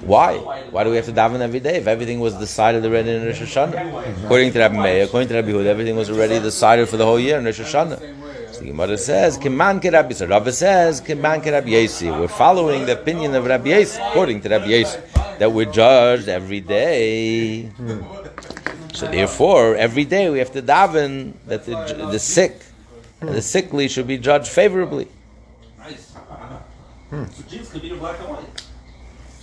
Why? 0.00 0.38
Why 0.70 0.84
do 0.84 0.90
we 0.90 0.96
have 0.96 1.06
to 1.06 1.12
daven 1.12 1.40
every 1.40 1.60
day 1.60 1.76
if 1.76 1.86
everything 1.86 2.20
was 2.20 2.34
decided 2.34 2.84
already 2.84 3.10
in 3.10 3.26
Rosh 3.26 3.42
Hashanah? 3.42 4.24
According 4.24 4.52
to 4.52 4.58
Rabbi 4.58 4.82
Meir, 4.82 5.04
according 5.04 5.28
to 5.28 5.34
Rabbi 5.34 5.48
Yehuda, 5.48 5.66
everything 5.66 5.96
was 5.96 6.08
already 6.10 6.40
decided 6.40 6.88
for 6.88 6.96
the 6.96 7.04
whole 7.04 7.20
year 7.20 7.38
in 7.38 7.44
Rosh 7.44 7.60
Hashanah. 7.60 8.27
So 8.58 8.64
the 8.64 8.70
Gemara 8.70 8.98
says, 8.98 9.38
"Kiman 9.38 9.78
ke 9.78 9.92
Rabbi." 9.92 10.14
So 10.14 10.26
Rabbi 10.26 10.50
says, 10.50 11.00
"Kiman 11.00 11.40
ke 11.40 11.46
Rabbi 11.46 11.70
Yossi." 11.70 12.10
We're 12.10 12.26
following 12.26 12.86
the 12.86 12.98
opinion 12.98 13.36
of 13.36 13.46
Rabbi 13.46 13.70
Yossi, 13.70 14.02
according 14.10 14.40
to 14.40 14.48
Rabbi 14.48 14.66
Yossi, 14.66 15.38
that 15.38 15.52
we're 15.52 15.70
judged 15.70 16.28
every 16.28 16.58
day. 16.58 17.70
So 18.94 19.06
therefore, 19.06 19.76
every 19.76 20.04
day 20.04 20.28
we 20.28 20.40
have 20.40 20.50
to 20.54 20.62
daven 20.62 21.34
that 21.46 21.66
the, 21.66 21.76
the 22.10 22.18
sick, 22.18 22.58
the 23.20 23.40
sickly 23.40 23.86
should 23.86 24.08
be 24.08 24.18
judged 24.18 24.48
favorably. 24.48 25.06
Hmm. 27.10 27.26
So 27.30 27.42
jeans 27.48 27.70
could 27.70 27.82
be 27.82 27.94
black 27.94 28.18
and 28.18 28.28
white. 28.28 28.66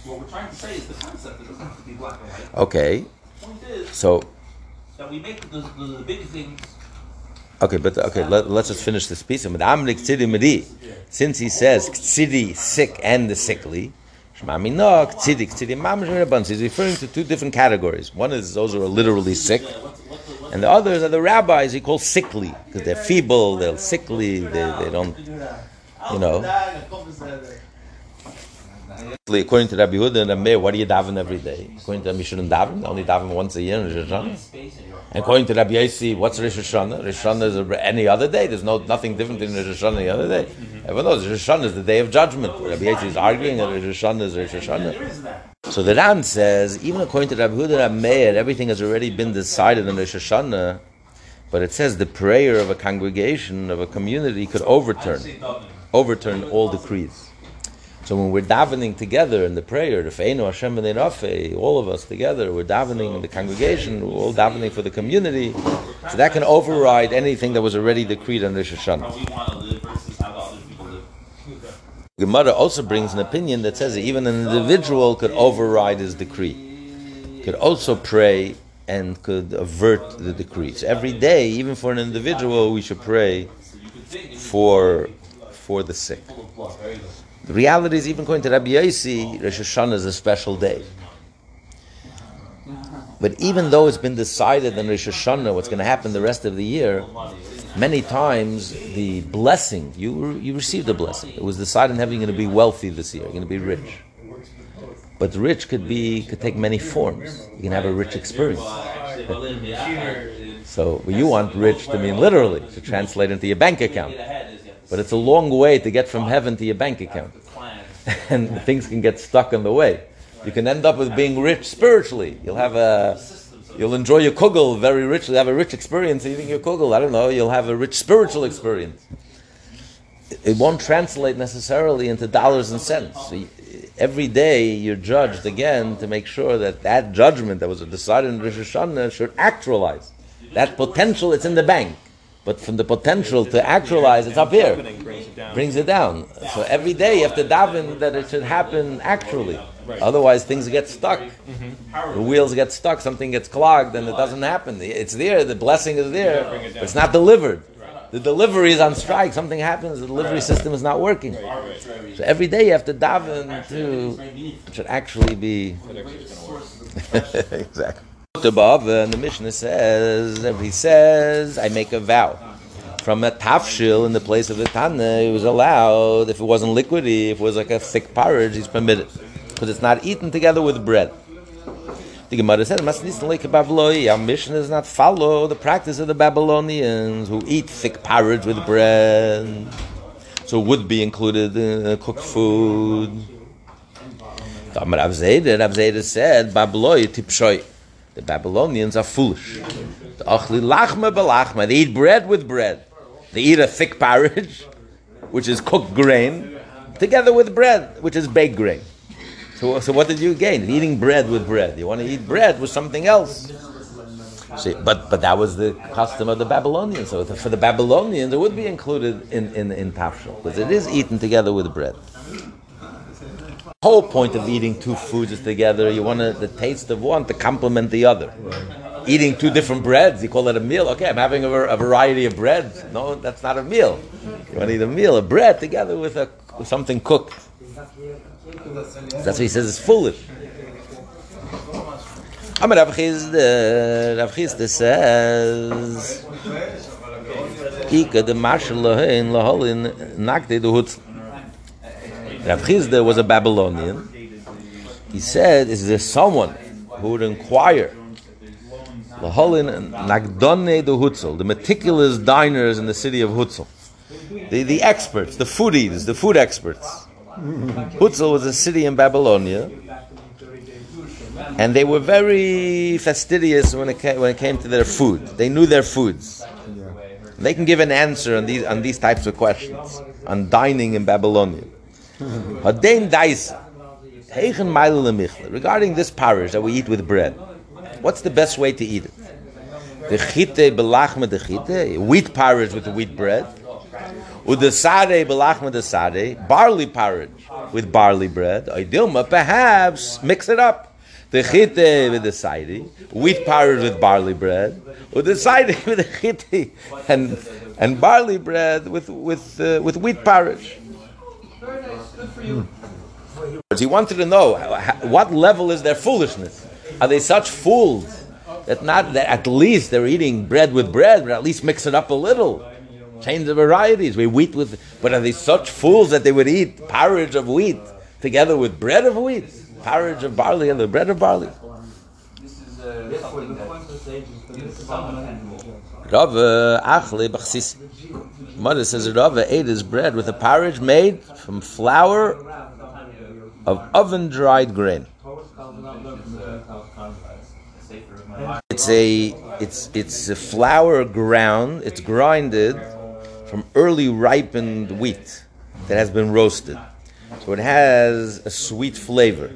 What 0.04 0.20
we're 0.20 0.28
trying 0.28 0.50
to 0.50 0.56
say 0.56 0.76
is 0.76 0.88
the 0.88 0.94
concept. 0.94 1.40
It 1.40 1.48
doesn't 1.48 1.66
have 1.66 1.78
to 1.78 1.84
be 1.88 1.94
black 1.94 2.20
and 2.22 2.30
white. 2.30 2.58
Okay. 2.68 3.06
The 3.40 3.46
point 3.48 3.64
is 3.70 3.90
so 3.92 4.22
that 4.98 5.10
we 5.10 5.20
make 5.20 5.40
the, 5.50 5.62
the, 5.80 5.86
the 5.88 6.04
big 6.04 6.28
things. 6.28 6.60
Okay, 7.62 7.78
but 7.78 7.98
okay, 7.98 8.28
let, 8.28 8.48
us 8.48 8.68
just 8.68 8.84
finish 8.84 9.08
this 9.08 9.24
piece. 9.24 9.44
Since 9.44 11.40
he 11.40 11.50
says 11.50 11.90
ksidi 11.90 12.56
sick 12.56 13.00
and 13.02 13.30
the 13.30 13.36
sickly, 13.36 13.94
he's 14.34 14.44
referring 16.62 16.96
to 16.98 17.08
two 17.08 17.24
different 17.24 17.54
categories. 17.54 18.14
One 18.14 18.34
is 18.34 18.54
those 18.54 18.74
who 18.74 18.84
are 18.84 18.88
literally 18.88 19.36
sick, 19.36 19.62
and 20.52 20.62
the 20.62 20.70
others 20.70 21.02
are 21.04 21.08
the 21.08 21.22
rabbis 21.22 21.72
he 21.72 21.80
calls 21.80 22.04
sickly 22.04 22.54
because 22.66 22.84
they're 22.84 22.96
feeble, 22.96 23.56
they're 23.56 23.78
sickly, 23.78 24.40
they, 24.40 24.76
they 24.80 24.90
don't, 24.92 25.18
you 26.12 26.20
know. 26.20 26.44
According 29.28 29.70
to 29.70 29.76
Rabbi 29.78 29.94
Yehuda 29.96 30.22
and 30.22 30.30
Rabbi 30.30 30.56
what 30.56 30.72
do 30.72 30.78
you 30.78 30.86
daven 30.86 31.18
every 31.18 31.40
day? 31.40 31.72
According 31.78 32.04
to 32.04 32.10
them, 32.10 32.18
you 32.18 32.24
shouldn't 32.24 32.50
daven. 32.50 32.86
Only 32.86 33.04
daven 33.04 33.30
once 33.30 33.56
a 33.56 33.62
year 33.62 33.80
in. 33.80 33.88
And 33.88 34.38
according 35.18 35.46
to 35.48 35.54
Rabbi 35.54 35.74
Yossi, 35.74 36.16
what's 36.16 36.40
Rosh 36.40 36.58
Hashanah? 36.58 37.04
Rosh 37.04 37.24
Hashanah 37.24 37.72
is 37.72 37.78
any 37.80 38.08
other 38.08 38.28
day. 38.28 38.48
There's 38.48 38.64
no 38.64 38.78
nothing 38.80 39.18
different 39.18 39.42
in 39.42 39.56
Rosh 39.56 39.66
Hashanah 39.66 39.98
any 39.98 40.10
other 40.10 40.28
day. 40.28 40.52
Everyone 40.84 41.06
knows 41.06 41.28
Rosh 41.28 41.50
Hashanah 41.50 41.64
is 41.66 41.76
the 41.76 41.84
day 41.84 42.00
of 42.00 42.12
judgment. 42.12 42.54
Rabbi 42.54 42.86
Yossi 42.86 43.06
is 43.06 43.18
arguing 43.18 43.58
that 43.58 43.70
Rosh 43.70 43.84
Hashanah 43.84 44.22
is 44.22 44.38
Rosh 44.38 44.54
Hashanah. 44.54 45.72
So 45.72 45.82
the 45.82 45.96
Ran 45.96 46.24
says, 46.24 46.84
even 46.84 47.02
according 47.02 47.30
to 47.30 47.36
Rabbi 47.36 47.74
and 47.74 48.02
Meir, 48.02 48.36
everything 48.36 48.68
has 48.70 48.82
already 48.82 49.10
been 49.10 49.34
decided 49.34 49.88
in 49.88 49.96
Rosh 49.96 50.16
Hashanah. 50.16 50.80
But 51.52 51.62
it 51.62 51.72
says 51.72 51.98
the 51.98 52.06
prayer 52.06 52.58
of 52.58 52.70
a 52.70 52.76
congregation, 52.76 53.72
of 53.72 53.80
a 53.80 53.88
community, 53.88 54.46
could 54.46 54.64
overturn 54.64 55.22
overturn 55.96 56.44
all 56.46 56.68
decrees. 56.68 57.30
So 58.06 58.16
when 58.16 58.30
we're 58.30 58.44
davening 58.44 58.96
together 58.96 59.46
in 59.46 59.56
the 59.56 59.64
prayer, 59.64 60.04
the 60.04 60.12
Feinu 60.12 60.46
Hashem 60.46 60.78
Rafe, 60.78 61.58
all 61.58 61.80
of 61.80 61.88
us 61.88 62.06
together, 62.06 62.54
we're 62.54 62.64
davening 62.64 63.16
in 63.16 63.24
the 63.24 63.28
congregation, 63.28 64.06
we're 64.06 64.14
all 64.14 64.32
davening 64.32 64.72
for 64.72 64.84
the 64.84 64.92
community. 64.92 65.54
So 66.12 66.18
that 66.18 66.32
can 66.32 66.44
override 66.44 67.14
anything 67.14 67.54
that 67.54 67.64
was 67.64 67.76
already 67.76 68.06
decreed 68.06 68.44
on 68.44 68.54
Rosh 68.54 68.74
Hashanah. 68.74 69.10
How 69.10 69.18
we 69.18 69.26
want 69.26 69.50
to 69.50 69.58
live 69.58 69.82
versus 69.82 70.20
how 70.20 70.54
the 70.78 70.84
other. 70.84 71.02
Gemara 72.20 72.52
also 72.52 72.84
brings 72.84 73.12
an 73.16 73.20
opinion 73.20 73.64
that 73.64 73.76
says 73.76 73.96
that 73.96 74.02
even 74.02 74.28
an 74.28 74.48
individual 74.48 75.16
could 75.16 75.32
override 75.32 75.98
his 75.98 76.14
decree, 76.14 77.42
could 77.44 77.56
also 77.56 77.96
pray 77.96 78.54
and 78.88 79.20
could 79.24 79.52
avert 79.54 80.20
the 80.20 80.32
decrees. 80.32 80.84
Every 80.84 81.12
day, 81.12 81.50
even 81.50 81.74
for 81.74 81.92
an 81.92 81.98
individual, 81.98 82.72
we 82.72 82.84
should 82.84 83.02
pray 83.02 83.50
for 84.38 85.10
for 85.50 85.82
the 85.82 85.96
sick. 85.96 86.22
The 87.46 87.54
reality 87.54 87.98
is, 87.98 88.08
even 88.08 88.24
according 88.24 88.42
to 88.44 88.50
Rabbi 88.50 88.72
Yossi, 88.72 89.42
Rosh 89.42 89.60
Hashanah 89.60 89.94
is 89.94 90.06
a 90.06 90.14
special 90.14 90.58
day. 90.58 90.84
But 93.22 93.40
even 93.40 93.70
though 93.70 93.88
it's 93.88 94.00
been 94.00 94.16
decided 94.16 94.76
in 94.78 94.88
Rosh 94.88 95.08
Hashanah 95.08 95.54
what's 95.54 95.68
going 95.68 95.78
to 95.78 95.86
happen 95.86 96.12
the 96.12 96.22
rest 96.22 96.46
of 96.46 96.56
the 96.56 96.64
year, 96.64 97.06
many 97.76 98.02
times 98.02 98.72
the 98.96 99.22
blessing 99.22 99.94
you 99.96 100.32
you 100.38 100.56
received 100.56 100.90
a 100.90 100.94
blessing. 100.94 101.32
It 101.32 101.44
was 101.44 101.58
decided 101.58 101.98
heaven 101.98 102.16
you're 102.16 102.26
going 102.26 102.36
to 102.36 102.38
be 102.38 102.48
wealthy 102.48 102.90
this 102.90 103.14
year. 103.14 103.24
You're 103.24 103.32
going 103.32 103.44
to 103.44 103.48
be 103.48 103.60
rich. 103.60 104.00
But 105.20 105.36
rich 105.36 105.70
could 105.70 105.88
be 105.88 106.24
could 106.24 106.42
take 106.42 106.56
many 106.56 106.80
forms. 106.80 107.48
You 107.56 107.62
can 107.62 107.72
have 107.72 107.86
a 107.86 107.94
rich 107.94 108.16
experience. 108.16 108.66
So 110.66 111.04
you 111.08 111.28
want 111.28 111.54
rich 111.54 111.88
to 111.88 112.00
mean 112.00 112.18
literally 112.18 112.62
to 112.74 112.82
translate 112.82 113.30
into 113.30 113.46
your 113.46 113.56
bank 113.56 113.82
account. 113.82 114.16
But 114.90 115.00
it's 115.00 115.12
a 115.12 115.18
long 115.18 115.50
way 115.50 115.80
to 115.80 115.90
get 115.92 116.08
from 116.08 116.26
heaven 116.26 116.58
to 116.58 116.66
your 116.66 116.76
bank 116.76 117.02
account, 117.02 117.34
and 118.30 118.62
things 118.62 118.88
can 118.88 119.02
get 119.02 119.20
stuck 119.20 119.54
on 119.54 119.64
the 119.64 119.74
way. 119.74 120.04
You 120.46 120.52
can 120.52 120.68
end 120.68 120.86
up 120.86 120.98
with 120.98 121.16
being 121.16 121.42
rich 121.42 121.66
spiritually. 121.66 122.40
You'll 122.44 122.58
have 122.58 122.76
a 122.76 123.20
You'll 123.78 123.94
enjoy 123.94 124.20
your 124.20 124.32
kugel 124.32 124.80
very 124.80 125.04
richly, 125.04 125.36
have 125.36 125.50
a 125.50 125.54
rich 125.54 125.74
experience 125.74 126.26
eating 126.26 126.48
your 126.48 126.60
kugel. 126.60 126.96
I 126.96 127.00
don't 127.00 127.12
know, 127.12 127.28
you'll 127.28 127.50
have 127.50 127.68
a 127.68 127.76
rich 127.76 127.96
spiritual 127.96 128.46
experience. 128.46 129.06
It 130.44 130.58
won't 130.58 130.80
translate 130.80 131.36
necessarily 131.36 132.08
into 132.08 132.26
dollars 132.26 132.72
and 132.72 132.80
cents. 132.80 133.34
Every 133.98 134.28
day 134.28 134.72
you're 134.74 134.96
judged 134.96 135.46
again 135.46 135.98
to 135.98 136.08
make 136.08 136.26
sure 136.26 136.58
that 136.58 136.84
that 136.84 137.12
judgment 137.12 137.60
that 137.60 137.68
was 137.68 137.82
decided 137.82 138.34
in 138.34 138.42
Rosh 138.42 138.58
Hashanah 138.58 139.12
should 139.12 139.34
actualize. 139.38 140.12
That 140.54 140.78
potential, 140.78 141.34
it's 141.34 141.46
in 141.46 141.56
the 141.56 141.64
bank. 141.64 141.98
But 142.46 142.62
from 142.62 142.78
the 142.78 142.84
potential 142.84 143.44
to 143.46 143.68
actualize, 143.68 144.28
it's 144.28 144.38
up 144.38 144.52
here. 144.52 144.76
Brings 145.56 145.76
it 145.76 145.88
down. 145.88 146.30
So 146.54 146.62
every 146.62 146.94
day 146.94 147.18
you 147.18 147.24
have 147.24 147.36
to 147.36 147.44
daven 147.44 148.00
that 148.00 148.16
it 148.16 148.30
should 148.30 148.44
happen 148.44 149.02
actually. 149.02 149.60
Otherwise, 150.02 150.46
things 150.46 150.68
get 150.68 150.88
stuck. 150.88 151.22
The 152.14 152.22
wheels 152.22 152.54
get 152.54 152.72
stuck, 152.72 153.02
something 153.02 153.32
gets 153.32 153.48
clogged, 153.48 153.96
and 153.96 154.08
it 154.08 154.12
doesn't 154.12 154.42
happen. 154.42 154.80
It's 154.82 155.14
there, 155.14 155.44
the 155.44 155.56
blessing 155.56 155.98
is 155.98 156.12
there, 156.12 156.44
but 156.44 156.84
it's 156.84 156.96
not 156.96 157.12
delivered. 157.12 157.64
The 158.12 158.20
delivery 158.20 158.72
is 158.72 158.80
on 158.80 158.96
strike. 158.96 159.34
Something 159.34 159.60
happens, 159.60 160.00
the 160.00 160.08
delivery 160.08 160.42
system 160.42 160.74
is 160.74 160.84
not 160.84 161.02
working. 161.02 161.34
So 161.34 162.24
every 162.24 162.48
day 162.48 162.68
you 162.68 162.72
have 162.72 162.86
to 162.86 162.94
daven 162.94 163.68
to 163.70 164.18
it 164.68 164.74
should 164.74 164.88
actually 164.88 165.36
be 165.36 165.76
exactly. 167.52 168.08
Above, 168.44 168.88
and 168.88 169.14
the 169.14 169.18
Mishnah 169.18 169.52
says, 169.52 170.44
he 170.60 170.72
says, 170.72 171.58
I 171.58 171.70
make 171.70 171.94
a 171.94 172.00
vow. 172.00 172.38
From 173.04 173.24
a 173.24 173.32
tafshil 173.32 174.06
in 174.06 174.14
the 174.14 174.20
place 174.20 174.50
of 174.50 174.58
the 174.58 174.66
Tana, 174.66 175.22
it 175.22 175.32
was 175.32 175.44
allowed. 175.44 176.30
If 176.30 176.40
it 176.40 176.44
wasn't 176.44 176.76
liquidy, 176.76 177.30
if 177.30 177.40
it 177.40 177.44
was 177.44 177.56
like 177.56 177.70
a 177.70 177.80
thick 177.80 178.14
porridge, 178.14 178.56
he's 178.56 178.68
permitted. 178.68 179.08
Because 179.50 179.70
it's 179.70 179.82
not 179.82 180.04
eaten 180.04 180.32
together 180.32 180.62
with 180.62 180.84
bread. 180.84 181.12
The 182.30 182.38
Gemara 182.38 182.66
said, 182.66 182.84
"Must 182.84 183.04
listen 183.04 183.28
like 183.28 183.44
a 183.46 183.48
Babyloi." 183.48 184.12
Our 184.12 184.18
Mishnah 184.18 184.56
does 184.56 184.72
not 184.72 184.88
follow 184.88 185.46
the 185.46 185.56
practice 185.56 186.00
of 186.00 186.08
the 186.08 186.16
Babylonians 186.16 187.30
who 187.30 187.44
eat 187.46 187.70
thick 187.70 188.02
porridge 188.02 188.46
with 188.46 188.66
bread. 188.66 189.68
So 190.46 190.60
would 190.60 190.88
be 190.88 191.04
included 191.04 191.56
in 191.56 191.98
cooked 191.98 192.24
food. 192.24 193.12
Rav 194.76 195.12
Zayda, 195.14 196.04
said, 196.04 196.54
"Babyloi 196.54 197.08
tipshoi." 197.08 197.64
The 198.16 198.22
Babylonians 198.22 198.96
are 198.96 199.04
foolish. 199.04 199.60
The 200.18 200.24
achli 200.24 200.62
lachma. 200.62 201.68
They 201.68 201.76
eat 201.76 201.94
bread 201.94 202.28
with 202.28 202.48
bread. 202.48 202.86
They 203.34 203.42
eat 203.42 203.60
a 203.60 203.68
thick 203.68 204.00
porridge, 204.00 204.64
which 205.32 205.50
is 205.50 205.60
cooked 205.60 205.94
grain, 205.94 206.58
together 206.98 207.34
with 207.34 207.54
bread, 207.54 208.02
which 208.02 208.16
is 208.16 208.28
baked 208.28 208.56
grain. 208.56 208.82
So, 209.56 209.80
so 209.82 209.92
what 209.92 210.08
did 210.08 210.20
you 210.20 210.34
gain? 210.34 210.70
Eating 210.70 210.98
bread 210.98 211.30
with 211.30 211.46
bread. 211.46 211.78
You 211.78 211.88
want 211.88 212.02
to 212.02 212.08
eat 212.08 212.26
bread 212.26 212.60
with 212.60 212.70
something 212.70 213.06
else. 213.06 213.52
See, 214.58 214.74
but 214.74 215.10
but 215.10 215.20
that 215.20 215.38
was 215.38 215.58
the 215.58 215.74
custom 215.92 216.30
of 216.30 216.38
the 216.38 216.46
Babylonians. 216.46 217.10
So 217.10 217.26
for 217.26 217.50
the 217.50 217.58
Babylonians, 217.58 218.32
it 218.32 218.40
would 218.40 218.56
be 218.56 218.66
included 218.66 219.30
in 219.34 219.54
in, 219.54 219.72
in 219.74 219.92
tafshil 219.92 220.42
because 220.42 220.58
it 220.58 220.72
is 220.72 220.88
eaten 220.88 221.20
together 221.20 221.52
with 221.52 221.74
bread. 221.74 221.96
Whole 223.86 224.02
point 224.02 224.34
of 224.34 224.50
eating 224.50 224.80
two 224.80 224.96
foods 224.96 225.40
together, 225.42 225.92
you 225.92 226.02
want 226.02 226.20
to, 226.20 226.34
the 226.34 226.48
taste 226.48 226.90
of 226.90 227.04
one 227.04 227.24
to 227.26 227.36
complement 227.36 227.92
the 227.92 228.06
other. 228.06 228.34
Eating 229.06 229.38
two 229.38 229.52
different 229.52 229.84
breads, 229.84 230.24
you 230.24 230.30
call 230.30 230.48
it 230.48 230.58
a 230.58 230.60
meal. 230.60 230.88
Okay, 230.90 231.08
I'm 231.08 231.18
having 231.18 231.46
a, 231.46 231.52
a 231.52 231.78
variety 231.78 232.26
of 232.26 232.36
breads. 232.36 232.84
No, 232.92 233.14
that's 233.14 233.44
not 233.44 233.60
a 233.60 233.64
meal. 233.64 234.00
You 234.52 234.58
want 234.58 234.70
to 234.70 234.76
eat 234.76 234.82
a 234.82 234.88
meal, 234.88 235.18
a 235.18 235.22
bread 235.22 235.60
together 235.60 235.96
with, 236.00 236.16
a, 236.18 236.28
with 236.58 236.68
something 236.68 237.00
cooked. 237.00 237.36
That's 237.76 239.28
what 239.28 239.38
he 239.38 239.48
says 239.48 239.66
is 239.66 239.78
foolish. 239.78 240.20
Amar 242.62 242.78
Rav 242.78 242.96
Chizda, 242.96 244.18
Rav 244.18 244.34
Chizda 244.34 244.68
says, 244.68 246.26
Ika 247.92 248.24
de 248.24 248.34
marshal 248.34 248.78
lohein 248.78 249.30
loholin 249.30 249.92
nakde 250.18 250.60
du 250.60 250.72
hutz. 250.72 251.00
Rav 252.46 252.62
Chisda 252.62 253.04
was 253.04 253.18
a 253.18 253.24
Babylonian. 253.24 254.08
He 255.12 255.20
said, 255.20 255.68
is 255.68 255.88
there 255.88 255.98
someone 255.98 256.52
who 257.00 257.10
would 257.10 257.24
inquire 257.24 257.96
Laholin 259.20 259.90
Nagdone 259.92 260.86
de 260.86 260.92
Hutzel, 260.92 261.38
the 261.38 261.44
meticulous 261.44 262.18
diners 262.18 262.78
in 262.78 262.86
the 262.86 262.94
city 262.94 263.22
of 263.22 263.32
Hutzel, 263.32 263.66
the, 264.50 264.64
the 264.64 264.84
experts, 264.84 265.38
the 265.38 265.46
foodies, 265.46 266.06
the 266.06 266.14
food 266.14 266.38
experts. 266.38 267.08
Hutzel 267.36 268.32
was 268.32 268.46
a 268.46 268.54
city 268.54 268.86
in 268.86 268.96
Babylonia, 268.96 269.72
and 271.58 271.74
they 271.74 271.84
were 271.84 272.00
very 272.00 272.98
fastidious 273.00 273.74
when 273.74 273.90
it 273.90 274.00
came, 274.00 274.20
when 274.20 274.32
it 274.32 274.38
came 274.38 274.58
to 274.60 274.68
their 274.68 274.86
food. 274.86 275.26
They 275.38 275.50
knew 275.50 275.66
their 275.66 275.84
foods. 275.84 276.46
They 277.40 277.54
can 277.54 277.66
give 277.66 277.80
an 277.80 277.92
answer 277.92 278.38
on 278.38 278.46
these 278.46 278.64
on 278.64 278.82
these 278.82 278.98
types 278.98 279.28
of 279.28 279.36
questions 279.36 280.02
on 280.28 280.50
dining 280.50 280.94
in 280.94 281.04
Babylonia. 281.06 281.64
Regarding 285.50 285.96
this 285.96 286.12
parish 286.12 286.52
that 286.54 286.62
we 286.62 286.74
eat 286.74 286.88
with 286.88 287.08
bread, 287.08 287.34
what's 288.02 288.22
the 288.22 288.30
best 288.30 288.58
way 288.58 288.72
to 288.72 288.86
eat 288.86 289.06
it? 289.06 289.14
The 290.10 290.18
chite 290.18 290.76
belachme 290.76 291.28
de 291.28 291.40
chite, 291.40 292.00
wheat 292.00 292.34
porridge 292.34 292.74
with 292.74 292.88
wheat 292.88 293.16
bread. 293.16 293.46
Ude 294.48 294.72
sade 294.72 295.28
belachme 295.28 295.72
de 295.72 295.82
sade, 295.82 296.38
barley 296.48 296.86
porridge 296.86 297.32
with 297.74 297.92
barley 297.92 298.28
bread. 298.28 298.68
Idilma, 298.68 299.28
perhaps 299.28 300.22
mix 300.22 300.48
it 300.48 300.60
up. 300.60 300.96
The 301.32 301.42
chite 301.44 302.12
with 302.12 302.24
the 302.24 302.32
side, 302.32 302.86
wheat 303.12 303.46
porridge 303.46 303.82
with 303.82 304.00
barley 304.00 304.34
bread. 304.34 304.80
Ude 305.16 305.38
sade 305.38 305.76
with 305.86 305.98
the 305.98 306.08
chite 306.22 306.72
and 307.10 307.38
and 307.78 308.00
barley 308.00 308.38
bread 308.38 308.88
with 308.88 309.10
with 309.10 309.60
uh, 309.60 309.82
with 309.82 309.98
wheat 309.98 310.24
porridge. 310.24 310.78
He 313.78 313.86
wanted 313.86 314.16
to 314.18 314.26
know 314.26 314.56
what 315.04 315.34
level 315.34 315.72
is 315.72 315.84
their 315.84 315.96
foolishness. 315.96 316.66
Are 317.02 317.08
they 317.08 317.20
such 317.20 317.50
fools 317.50 318.26
that 318.66 318.84
not 318.84 319.14
that 319.14 319.30
at 319.30 319.48
least 319.48 319.92
they're 319.92 320.08
eating 320.08 320.46
bread 320.48 320.74
with 320.74 320.92
bread, 320.92 321.24
but 321.24 321.32
at 321.32 321.44
least 321.44 321.64
mix 321.64 321.86
it 321.86 321.96
up 321.96 322.10
a 322.10 322.14
little, 322.14 322.66
change 323.22 323.46
the 323.46 323.54
varieties. 323.54 324.18
We 324.18 324.28
wheat 324.28 324.56
with, 324.56 324.80
but 325.02 325.14
are 325.14 325.20
they 325.20 325.32
such 325.32 325.70
fools 325.70 326.10
that 326.12 326.24
they 326.24 326.32
would 326.32 326.48
eat 326.48 326.88
porridge 326.88 327.36
of 327.36 327.48
wheat 327.48 327.80
together 328.22 328.58
with 328.58 328.80
bread 328.80 329.06
of 329.06 329.16
wheat, 329.16 329.46
porridge 329.84 330.24
of 330.24 330.36
barley 330.36 330.70
and 330.70 330.80
the 330.80 330.88
bread 330.88 331.10
of 331.10 331.20
barley? 331.20 331.50
Rava 336.12 336.82
uh, 336.84 337.00
achle 337.00 337.28
b'chsis. 337.30 337.76
Mother 338.56 338.86
says 338.86 339.12
Rava 339.12 339.54
ate 339.54 339.66
his 339.66 339.84
bread 339.84 340.16
with 340.16 340.28
a 340.28 340.34
porridge 340.34 340.80
made 340.80 341.22
from 341.22 341.62
flour 341.62 342.36
of 343.66 343.90
oven 343.94 344.30
dried 344.30 344.74
grain. 344.74 345.06
It's 348.70 348.90
a 348.90 349.36
it's 349.60 349.90
it's 349.94 350.30
a 350.30 350.36
flour 350.36 351.06
ground. 351.06 351.84
It's 351.84 352.02
grinded 352.02 352.76
from 353.48 353.64
early 353.76 354.10
ripened 354.10 355.00
wheat. 355.00 355.44
that 355.88 355.98
has 355.98 356.10
been 356.10 356.32
roasted. 356.32 356.78
So 357.46 357.54
it 357.54 357.60
has 357.60 358.46
a 358.46 358.50
sweet 358.50 358.98
flavor. 358.98 359.52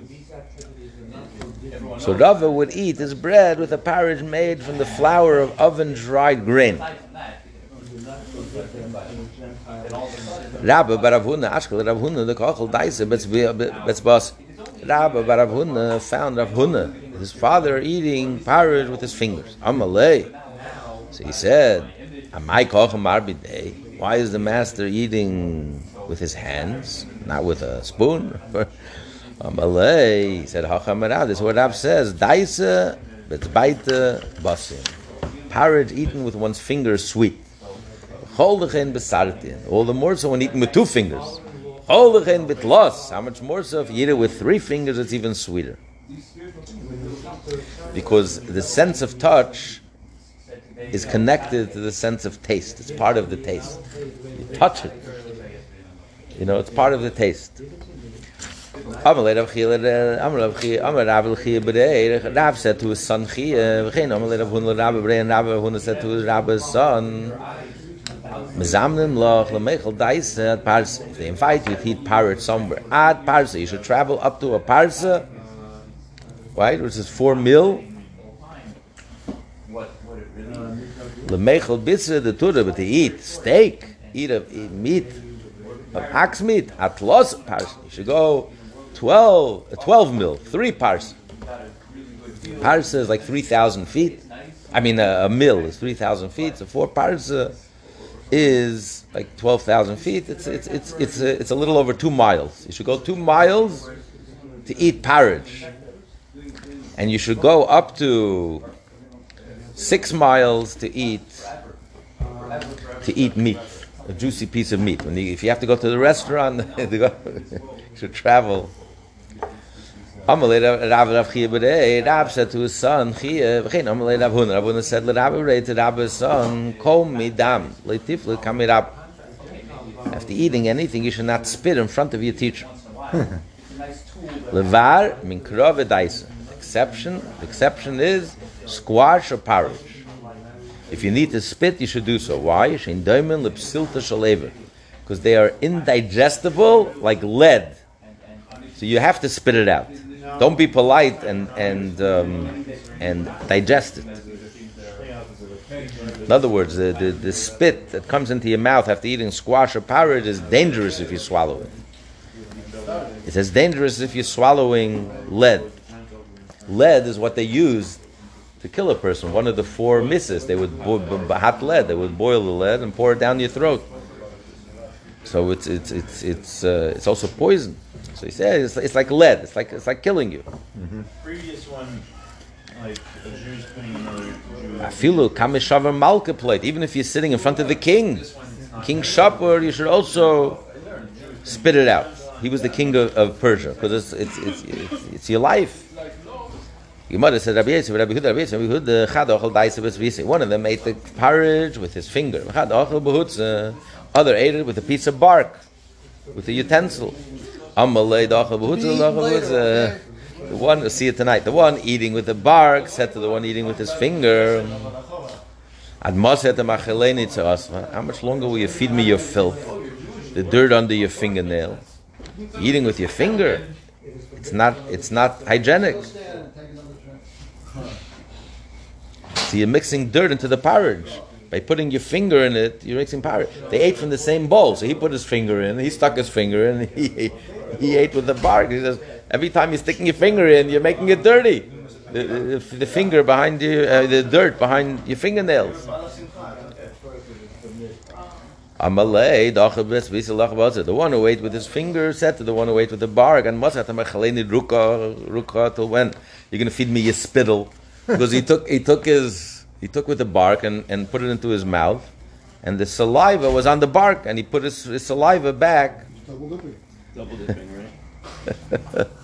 So 1.97 2.13
Rava 2.13 2.49
would 2.49 2.75
eat 2.75 2.97
his 2.97 3.13
bread 3.13 3.59
with 3.59 3.71
a 3.71 3.77
porridge 3.77 4.21
made 4.21 4.63
from 4.63 4.77
the 4.77 4.85
flour 4.85 5.39
of 5.39 5.59
oven 5.59 5.93
dried 5.93 6.45
grain. 6.45 6.81
Rabba 10.61 10.97
Baravuna, 10.97 11.51
Ashkel 11.51 11.85
Rav 11.85 11.97
Huna, 11.97 12.25
the 12.25 12.33
Kochel 12.35 12.69
Daisa, 12.71 13.05
Betzbas. 13.07 14.33
Rabba 14.85 15.23
bar 15.23 15.37
Rav 15.37 15.49
Huna 15.49 16.01
found 16.01 16.37
Rav 16.37 16.49
Huna, 16.49 17.17
his 17.19 17.31
father, 17.31 17.79
eating 17.79 18.39
porridge 18.39 18.89
with 18.89 19.01
his 19.01 19.13
fingers. 19.13 19.57
Amalei. 19.57 20.31
So 21.11 21.25
he 21.25 21.31
said, 21.31 21.83
Amai 22.31 22.65
Kochem 22.67 23.03
Arbidei. 23.03 23.99
Why 23.99 24.15
is 24.15 24.31
the 24.31 24.39
master 24.39 24.85
eating 24.87 25.83
with 26.07 26.19
his 26.19 26.33
hands, 26.33 27.05
not 27.25 27.43
with 27.43 27.61
a 27.61 27.83
spoon? 27.83 28.39
Amalei. 29.41 30.41
He 30.41 30.47
said, 30.47 30.65
Hachamara. 30.65 31.27
This 31.27 31.37
is 31.39 31.43
what 31.43 31.55
Rav 31.57 31.75
says. 31.75 32.13
Daisa, 32.13 32.97
Betzbaita, 33.27 34.25
Basim. 34.41 34.81
Porridge 35.49 35.91
eaten 35.91 36.23
with 36.23 36.35
one's 36.35 36.59
fingers 36.59 37.03
sweet. 37.07 37.37
Choldechen 38.39 38.93
besartin. 38.93 39.59
All 39.69 39.83
the 39.83 39.93
more 39.93 40.15
so 40.15 40.29
when 40.29 40.41
eaten 40.41 40.61
with 40.61 40.71
two 40.71 40.85
fingers. 40.85 41.41
Choldechen 41.89 42.47
loss. 42.63 43.09
How 43.09 43.19
much 43.19 43.41
more 43.41 43.63
so 43.63 43.81
if 43.81 43.91
you 43.91 44.03
eat 44.03 44.07
it 44.07 44.13
with 44.13 44.39
three 44.39 44.59
fingers, 44.59 44.97
it's 44.97 45.11
even 45.11 45.35
sweeter. 45.35 45.77
Because 47.93 48.39
the 48.39 48.61
sense 48.61 49.01
of 49.01 49.19
touch 49.19 49.81
is 50.77 51.03
connected 51.03 51.73
to 51.73 51.81
the 51.81 51.91
sense 51.91 52.23
of 52.23 52.41
taste. 52.41 52.79
It's 52.79 52.91
part 52.91 53.17
of 53.17 53.29
the 53.29 53.35
taste. 53.35 53.77
You 53.97 54.45
touch 54.55 54.85
it. 54.85 54.93
You 56.39 56.45
know, 56.45 56.59
it's 56.59 56.69
part 56.69 56.93
of 56.93 57.01
the 57.01 57.09
taste. 57.11 57.61
Uh, 59.05 59.13
Rav 62.33 62.57
said 62.57 62.79
to 62.79 62.87
his 62.87 62.99
son 63.01 63.21
Rav 63.23 63.29
said 65.77 66.01
to 66.01 66.07
his 66.07 66.65
son, 66.65 67.31
Mezamnim 68.29 69.15
loch 69.15 69.49
lemechel 69.49 69.93
daisa 69.95 70.61
parsa. 70.61 71.01
If 71.09 71.17
they 71.17 71.27
invite 71.27 71.67
you 71.67 71.75
to 71.75 71.87
eat 71.87 72.05
parrot 72.05 72.41
somewhere 72.41 72.83
at 72.91 73.25
parsa, 73.25 73.59
you 73.59 73.65
should 73.65 73.83
travel 73.83 74.19
up 74.21 74.39
to 74.41 74.53
a 74.53 74.59
parsa, 74.59 75.27
right, 76.55 76.79
which 76.79 76.97
is 76.97 77.09
four 77.09 77.35
mil. 77.35 77.83
Lemechel 81.27 81.83
bitzer 81.83 82.21
the 82.21 82.33
tura, 82.33 82.63
but 82.63 82.75
to 82.75 82.83
eat 82.83 83.21
steak, 83.21 83.85
eat 84.13 84.31
of 84.31 84.51
eat 84.51 84.71
meat 84.71 85.07
of 85.93 86.03
ox 86.13 86.41
meat 86.41 86.71
at 86.77 87.01
los 87.01 87.33
parsa. 87.33 87.83
You 87.85 87.89
should 87.89 88.05
go 88.05 88.51
12, 88.95 89.73
uh, 89.73 89.75
12 89.77 90.13
mil, 90.13 90.35
three 90.35 90.71
parsa. 90.71 91.13
Parsa 92.59 92.95
is 92.95 93.09
like 93.09 93.21
three 93.21 93.41
thousand 93.41 93.87
feet. 93.87 94.21
I 94.71 94.81
mean, 94.81 94.99
a, 94.99 95.25
a 95.25 95.29
mil 95.29 95.59
is 95.59 95.77
three 95.77 95.93
thousand 95.95 96.29
feet. 96.29 96.57
So 96.57 96.65
four 96.65 96.87
parsa 96.87 97.51
uh, 97.51 97.55
is 98.31 99.05
like 99.13 99.35
12,000 99.37 99.97
feet. 99.97 100.29
It's, 100.29 100.47
it's, 100.47 100.67
it's, 100.67 100.93
it's, 100.93 101.19
a, 101.19 101.39
it's 101.39 101.51
a 101.51 101.55
little 101.55 101.77
over 101.77 101.93
two 101.93 102.11
miles. 102.11 102.65
You 102.65 102.71
should 102.71 102.85
go 102.85 102.99
two 102.99 103.15
miles 103.15 103.89
to 104.65 104.77
eat 104.77 105.01
porridge. 105.01 105.65
And 106.97 107.09
you 107.09 107.17
should 107.17 107.41
go 107.41 107.63
up 107.63 107.95
to 107.97 108.63
six 109.73 110.11
miles 110.11 110.75
to 110.75 110.93
eat 110.93 111.21
to 113.03 113.17
eat 113.17 113.37
meat, 113.37 113.59
a 114.07 114.13
juicy 114.13 114.45
piece 114.45 114.71
of 114.71 114.79
meat. 114.79 115.03
When 115.05 115.15
you, 115.15 115.31
if 115.31 115.41
you 115.41 115.49
have 115.49 115.61
to 115.61 115.65
go 115.65 115.75
to 115.77 115.89
the 115.89 115.97
restaurant, 115.97 116.67
you 116.77 117.09
should 117.95 118.13
travel 118.13 118.69
Amalei 120.29 120.61
Rav 120.91 121.09
Rav 121.09 121.33
Chia 121.33 121.49
B'rei, 121.49 122.05
Rav 122.05 122.31
said 122.31 122.51
to 122.51 122.59
his 122.59 122.75
son, 122.75 123.15
Chia, 123.15 123.63
v'chein 123.63 123.85
Amalei 123.85 124.21
Rav 124.21 124.31
Huna, 124.31 124.53
Rav 124.53 124.63
Huna 124.63 124.83
said, 124.83 125.03
Rav 125.07 125.33
B'rei 125.33 125.65
to 125.65 125.73
Rab's 125.73 126.13
son, 126.13 126.73
Kol 126.73 127.07
midam, 127.07 127.71
leitifle 127.83 128.37
kamirab. 128.37 128.91
After 130.13 130.31
eating 130.31 130.67
anything, 130.67 131.03
you 131.03 131.09
should 131.09 131.25
not 131.25 131.47
spit 131.47 131.79
in 131.79 131.87
front 131.87 132.13
of 132.13 132.21
your 132.21 132.33
teacher. 132.33 132.67
Levar 134.51 135.23
min 135.23 135.41
krove 135.41 135.83
daisa. 135.85 136.29
Exception, 136.55 137.25
exception 137.41 137.99
is 137.99 138.35
squash 138.67 139.31
or 139.31 139.37
porridge. 139.37 140.05
If 140.91 141.03
you 141.03 141.09
need 141.09 141.31
to 141.31 141.41
spit, 141.41 141.81
you 141.81 141.87
should 141.87 142.05
do 142.05 142.19
so. 142.19 142.37
Why? 142.37 142.69
Shein 142.75 143.01
doimen 143.01 143.49
lepsilta 143.49 143.97
shalever. 143.97 144.51
Because 145.01 145.21
they 145.21 145.35
are 145.35 145.53
indigestible 145.59 146.93
like 146.97 147.23
lead. 147.23 147.77
So 148.75 148.85
you 148.85 148.99
have 148.99 149.19
to 149.21 149.29
spit 149.29 149.55
it 149.55 149.67
out. 149.67 149.89
Don't 150.39 150.57
be 150.57 150.67
polite 150.67 151.23
and 151.23 151.49
and 151.57 152.01
um, 152.01 152.65
and 152.99 153.25
digest 153.47 153.99
it. 153.99 154.05
In 156.25 156.31
other 156.31 156.49
words, 156.49 156.75
the, 156.75 156.93
the, 156.93 157.11
the 157.11 157.31
spit 157.31 157.91
that 157.91 158.07
comes 158.07 158.31
into 158.31 158.49
your 158.49 158.59
mouth 158.59 158.87
after 158.87 159.07
eating 159.07 159.31
squash 159.31 159.75
or 159.75 159.81
porridge 159.81 160.25
is 160.25 160.39
dangerous 160.39 160.99
if 160.99 161.11
you 161.11 161.17
swallow 161.17 161.61
it. 161.61 161.69
It's 163.25 163.35
as 163.35 163.51
dangerous 163.51 163.97
as 163.97 164.01
if 164.01 164.15
you're 164.15 164.23
swallowing 164.23 165.09
lead. 165.29 165.71
Lead 166.67 167.07
is 167.07 167.19
what 167.19 167.35
they 167.35 167.43
used 167.43 167.99
to 168.61 168.67
kill 168.67 168.89
a 168.89 168.95
person. 168.95 169.31
One 169.31 169.47
of 169.47 169.55
the 169.55 169.63
four 169.63 170.01
misses, 170.01 170.47
they 170.47 170.55
would 170.55 170.71
hot 170.79 171.61
lead. 171.61 171.87
They 171.87 171.95
would 171.95 172.17
boil 172.17 172.43
the 172.43 172.51
lead 172.51 172.81
and 172.81 172.93
pour 172.93 173.13
it 173.13 173.19
down 173.19 173.39
your 173.39 173.49
throat. 173.49 173.83
So 175.23 175.51
it's 175.51 175.67
it's 175.67 175.91
it's 175.91 176.23
it's 176.23 176.63
uh, 176.63 176.93
it's 176.95 177.07
also 177.07 177.27
poison. 177.27 177.75
So 178.15 178.25
he 178.25 178.31
said 178.31 178.61
it's, 178.61 178.77
it's 178.77 178.95
like 178.95 179.11
lead. 179.11 179.39
It's 179.39 179.55
like 179.55 179.71
it's 179.71 179.85
like 179.87 180.01
killing 180.01 180.31
you. 180.31 180.43
Previous 181.23 181.67
one, 181.67 182.01
like 182.81 182.97
a 183.25 183.29
Jew's 183.37 183.65
putting 183.75 183.95
another 183.95 184.23
Jew. 184.23 184.79
Afilu 184.79 185.29
kameshavar 185.29 185.95
malka 185.97 186.33
plate. 186.33 186.63
Even 186.63 186.83
if 186.83 186.95
you're 186.95 187.03
sitting 187.03 187.31
in 187.31 187.37
front 187.37 187.59
of 187.59 187.67
the 187.67 187.75
king, 187.75 188.21
King 188.83 189.01
Shapur, 189.01 189.61
you 189.63 189.71
should 189.71 189.87
also 189.87 190.63
spit 191.43 191.75
it 191.75 191.87
out. 191.87 192.07
He 192.41 192.49
was 192.49 192.61
the 192.61 192.69
king 192.69 192.95
of, 192.95 193.15
of 193.17 193.39
Persia 193.39 193.73
because 193.73 193.91
it's 193.91 194.13
it's, 194.13 194.37
it's 194.37 194.63
it's 194.63 195.05
it's 195.13 195.29
your 195.29 195.41
life. 195.41 195.85
Gemara 197.09 197.39
said 197.39 197.55
Rabbi 197.55 197.71
Yisrael, 197.71 197.97
Rabbi 197.97 198.13
Huda, 198.13 198.25
Rabbi 198.25 198.41
Yisrael, 198.41 198.61
Rabbi 198.61 198.85
Huda, 198.85 199.11
Chad 199.11 199.27
ochel 199.29 199.51
daisa 199.51 199.81
b'svisi. 199.81 200.23
One 200.23 200.43
of 200.43 200.49
them 200.49 200.65
ate 200.67 200.83
the 200.83 200.93
porridge 200.93 201.77
with 201.77 201.93
his 201.95 202.07
finger. 202.07 202.45
Chad 202.53 202.69
ochel 202.69 203.01
b'hutza. 203.01 203.75
Other 204.13 204.35
ate 204.35 204.55
it 204.55 204.65
with 204.65 204.77
a 204.77 204.81
piece 204.81 205.07
of 205.07 205.19
bark, 205.19 205.59
with 206.35 206.47
a 206.47 206.51
utensil. 206.51 207.13
B'hutza. 207.77 209.93
Uh, 209.93 209.97
the 210.49 210.55
one, 210.55 210.89
see 210.89 211.07
it 211.07 211.17
tonight. 211.17 211.45
The 211.45 211.51
one 211.51 211.79
eating 211.79 212.13
with 212.13 212.25
the 212.25 212.33
bark 212.33 212.87
said 212.87 213.13
to 213.13 213.19
the 213.19 213.29
one 213.29 213.45
eating 213.45 213.65
with 213.65 213.77
his 213.77 213.93
finger. 213.93 214.65
How 216.01 216.11
much 218.01 218.23
longer 218.23 218.47
will 218.47 218.57
you 218.57 218.67
feed 218.67 218.91
me 218.91 219.03
your 219.03 219.17
filth? 219.17 220.33
The 220.33 220.43
dirt 220.43 220.71
under 220.71 220.93
your 220.93 221.09
fingernail. 221.09 221.77
Eating 222.59 222.85
with 222.85 222.99
your 222.99 223.09
finger. 223.09 223.67
It's 224.33 224.53
not 224.53 224.77
it's 224.89 225.11
not 225.11 225.43
hygienic. 225.43 225.97
So 229.35 229.57
you're 229.57 229.67
mixing 229.67 230.09
dirt 230.09 230.31
into 230.31 230.47
the 230.47 230.57
porridge. 230.57 231.19
By 231.49 231.59
putting 231.59 231.89
your 231.89 232.01
finger 232.01 232.45
in 232.45 232.55
it, 232.55 232.83
you're 232.83 232.97
mixing 232.97 233.21
porridge. 233.21 233.49
They 233.69 233.79
ate 233.79 233.97
from 233.97 234.09
the 234.09 234.17
same 234.17 234.47
bowl, 234.47 234.75
so 234.75 234.85
he 234.85 234.93
put 234.93 235.11
his 235.11 235.25
finger 235.25 235.61
in, 235.61 235.79
he 235.79 235.89
stuck 235.89 236.15
his 236.15 236.29
finger 236.29 236.69
in, 236.69 236.87
he, 236.95 237.31
he 237.79 237.97
ate 237.97 238.13
with 238.13 238.27
the 238.27 238.35
bark. 238.35 238.69
He 238.69 238.79
says, 238.79 238.99
every 239.31 239.49
time 239.49 239.71
you're 239.71 239.79
sticking 239.79 240.05
your 240.05 240.15
finger 240.15 240.47
in, 240.47 240.69
you're 240.69 240.81
making 240.81 241.09
it 241.09 241.23
dirty. 241.23 241.71
The, 242.11 242.23
the, 242.23 242.75
the 242.77 242.85
finger 242.85 243.23
behind 243.23 243.61
you, 243.61 243.81
uh, 243.81 244.07
the 244.07 244.23
dirt 244.23 244.57
behind 244.59 245.07
your 245.07 245.17
fingernails. 245.17 245.87
The 250.85 250.93
one 250.93 251.11
who 251.11 251.27
ate 251.27 251.41
with 251.41 251.53
his 251.53 251.67
finger 251.67 252.13
said 252.13 252.37
to 252.37 252.43
the 252.45 252.53
one 252.53 252.67
who 252.67 252.79
ate 252.79 252.91
with 252.91 253.01
the 253.01 253.07
bark, 253.07 253.45
and 253.45 253.61
ruka, 253.61 255.15
ruka 255.27 255.75
till 255.75 255.89
when? 255.89 256.13
You're 256.49 256.59
going 256.59 256.69
to 256.69 256.73
feed 256.73 256.89
me 256.89 257.01
your 257.01 257.13
spittle. 257.13 257.73
Because 258.07 258.31
he 258.31 258.41
took, 258.41 258.67
he 258.69 258.79
took 258.79 259.05
his, 259.05 259.58
he 259.81 259.87
took 259.87 260.07
with 260.07 260.17
the 260.17 260.25
bark 260.25 260.63
and, 260.63 260.83
and 260.89 261.09
put 261.09 261.21
it 261.21 261.29
into 261.29 261.49
his 261.49 261.65
mouth, 261.65 262.09
and 262.63 262.79
the 262.79 262.85
saliva 262.85 263.49
was 263.49 263.65
on 263.65 263.79
the 263.79 263.87
bark, 263.87 264.25
and 264.25 264.37
he 264.37 264.43
put 264.43 264.63
his, 264.63 264.83
his 264.83 265.05
saliva 265.05 265.53
back. 265.53 266.05
Double 267.15 267.37
dipping, 267.37 267.69
right? 267.77 269.07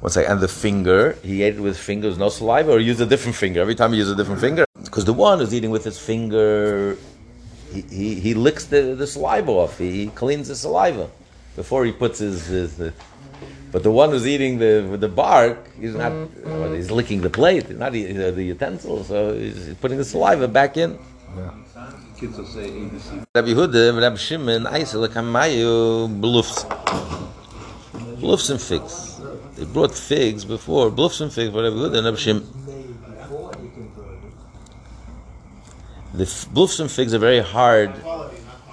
One 0.00 0.10
second, 0.10 0.32
and 0.32 0.40
the 0.40 0.48
finger, 0.48 1.16
he 1.22 1.42
ate 1.42 1.54
it 1.54 1.60
with 1.60 1.78
fingers, 1.78 2.18
no 2.18 2.28
saliva, 2.28 2.72
or 2.72 2.80
use 2.80 3.00
a 3.00 3.06
different 3.06 3.36
finger. 3.36 3.60
Every 3.60 3.76
time 3.76 3.92
he 3.92 3.98
uses 3.98 4.14
a 4.14 4.16
different 4.16 4.40
finger. 4.40 4.64
Because 4.82 5.04
the 5.04 5.12
one 5.12 5.38
who's 5.38 5.54
eating 5.54 5.70
with 5.70 5.84
his 5.84 5.98
finger, 5.98 6.98
he, 7.72 7.82
he, 7.82 8.14
he 8.16 8.34
licks 8.34 8.66
the, 8.66 8.96
the 8.96 9.06
saliva 9.06 9.50
off. 9.50 9.78
He 9.78 10.08
cleans 10.08 10.48
the 10.48 10.56
saliva 10.56 11.08
before 11.54 11.84
he 11.84 11.92
puts 11.92 12.18
his, 12.18 12.46
his, 12.46 12.76
But 13.72 13.82
the 13.82 13.90
one 13.90 14.10
who's 14.10 14.26
eating 14.26 14.58
the 14.58 14.96
the 15.00 15.08
bark, 15.08 15.58
is 15.80 15.94
not. 15.94 16.12
Mm-hmm. 16.12 16.60
Well, 16.60 16.72
he's 16.74 16.90
licking 16.90 17.22
the 17.22 17.30
plate, 17.30 17.66
he's 17.68 17.78
not 17.78 17.94
eating 17.94 18.18
the, 18.18 18.28
uh, 18.28 18.30
the 18.30 18.44
utensil. 18.44 19.02
So 19.04 19.34
he's 19.34 19.74
putting 19.80 19.96
the 19.96 20.04
saliva 20.04 20.46
back 20.46 20.76
in. 20.76 20.98
Kids 22.18 22.36
will 22.38 22.46
say 22.46 22.68
ABC. 22.68 23.26
Rabbi 23.34 23.48
Yehuda, 23.48 24.00
Rabbi 24.00 24.16
Shimon, 24.16 24.64
Aisel, 24.64 25.08
Kamayu, 25.08 26.20
bluffs. 26.20 26.64
Bluffs 28.20 28.50
and 28.50 28.60
figs. 28.60 29.20
They 29.56 29.64
brought 29.64 29.92
figs 29.92 30.44
before, 30.44 30.90
bluffs 30.90 31.20
and 31.20 31.32
figs 31.32 31.50
for 31.50 31.62
Rabbi 31.62 31.74
Yehuda 31.74 31.96
and 31.96 32.04
Rabbi 32.04 32.18
Shimon. 32.18 32.46
The 36.14 36.24
f- 36.24 36.46
bluffs 36.52 36.78
and 36.78 36.90
figs 36.90 37.12
are 37.14 37.18
very 37.18 37.40
hard 37.40 37.92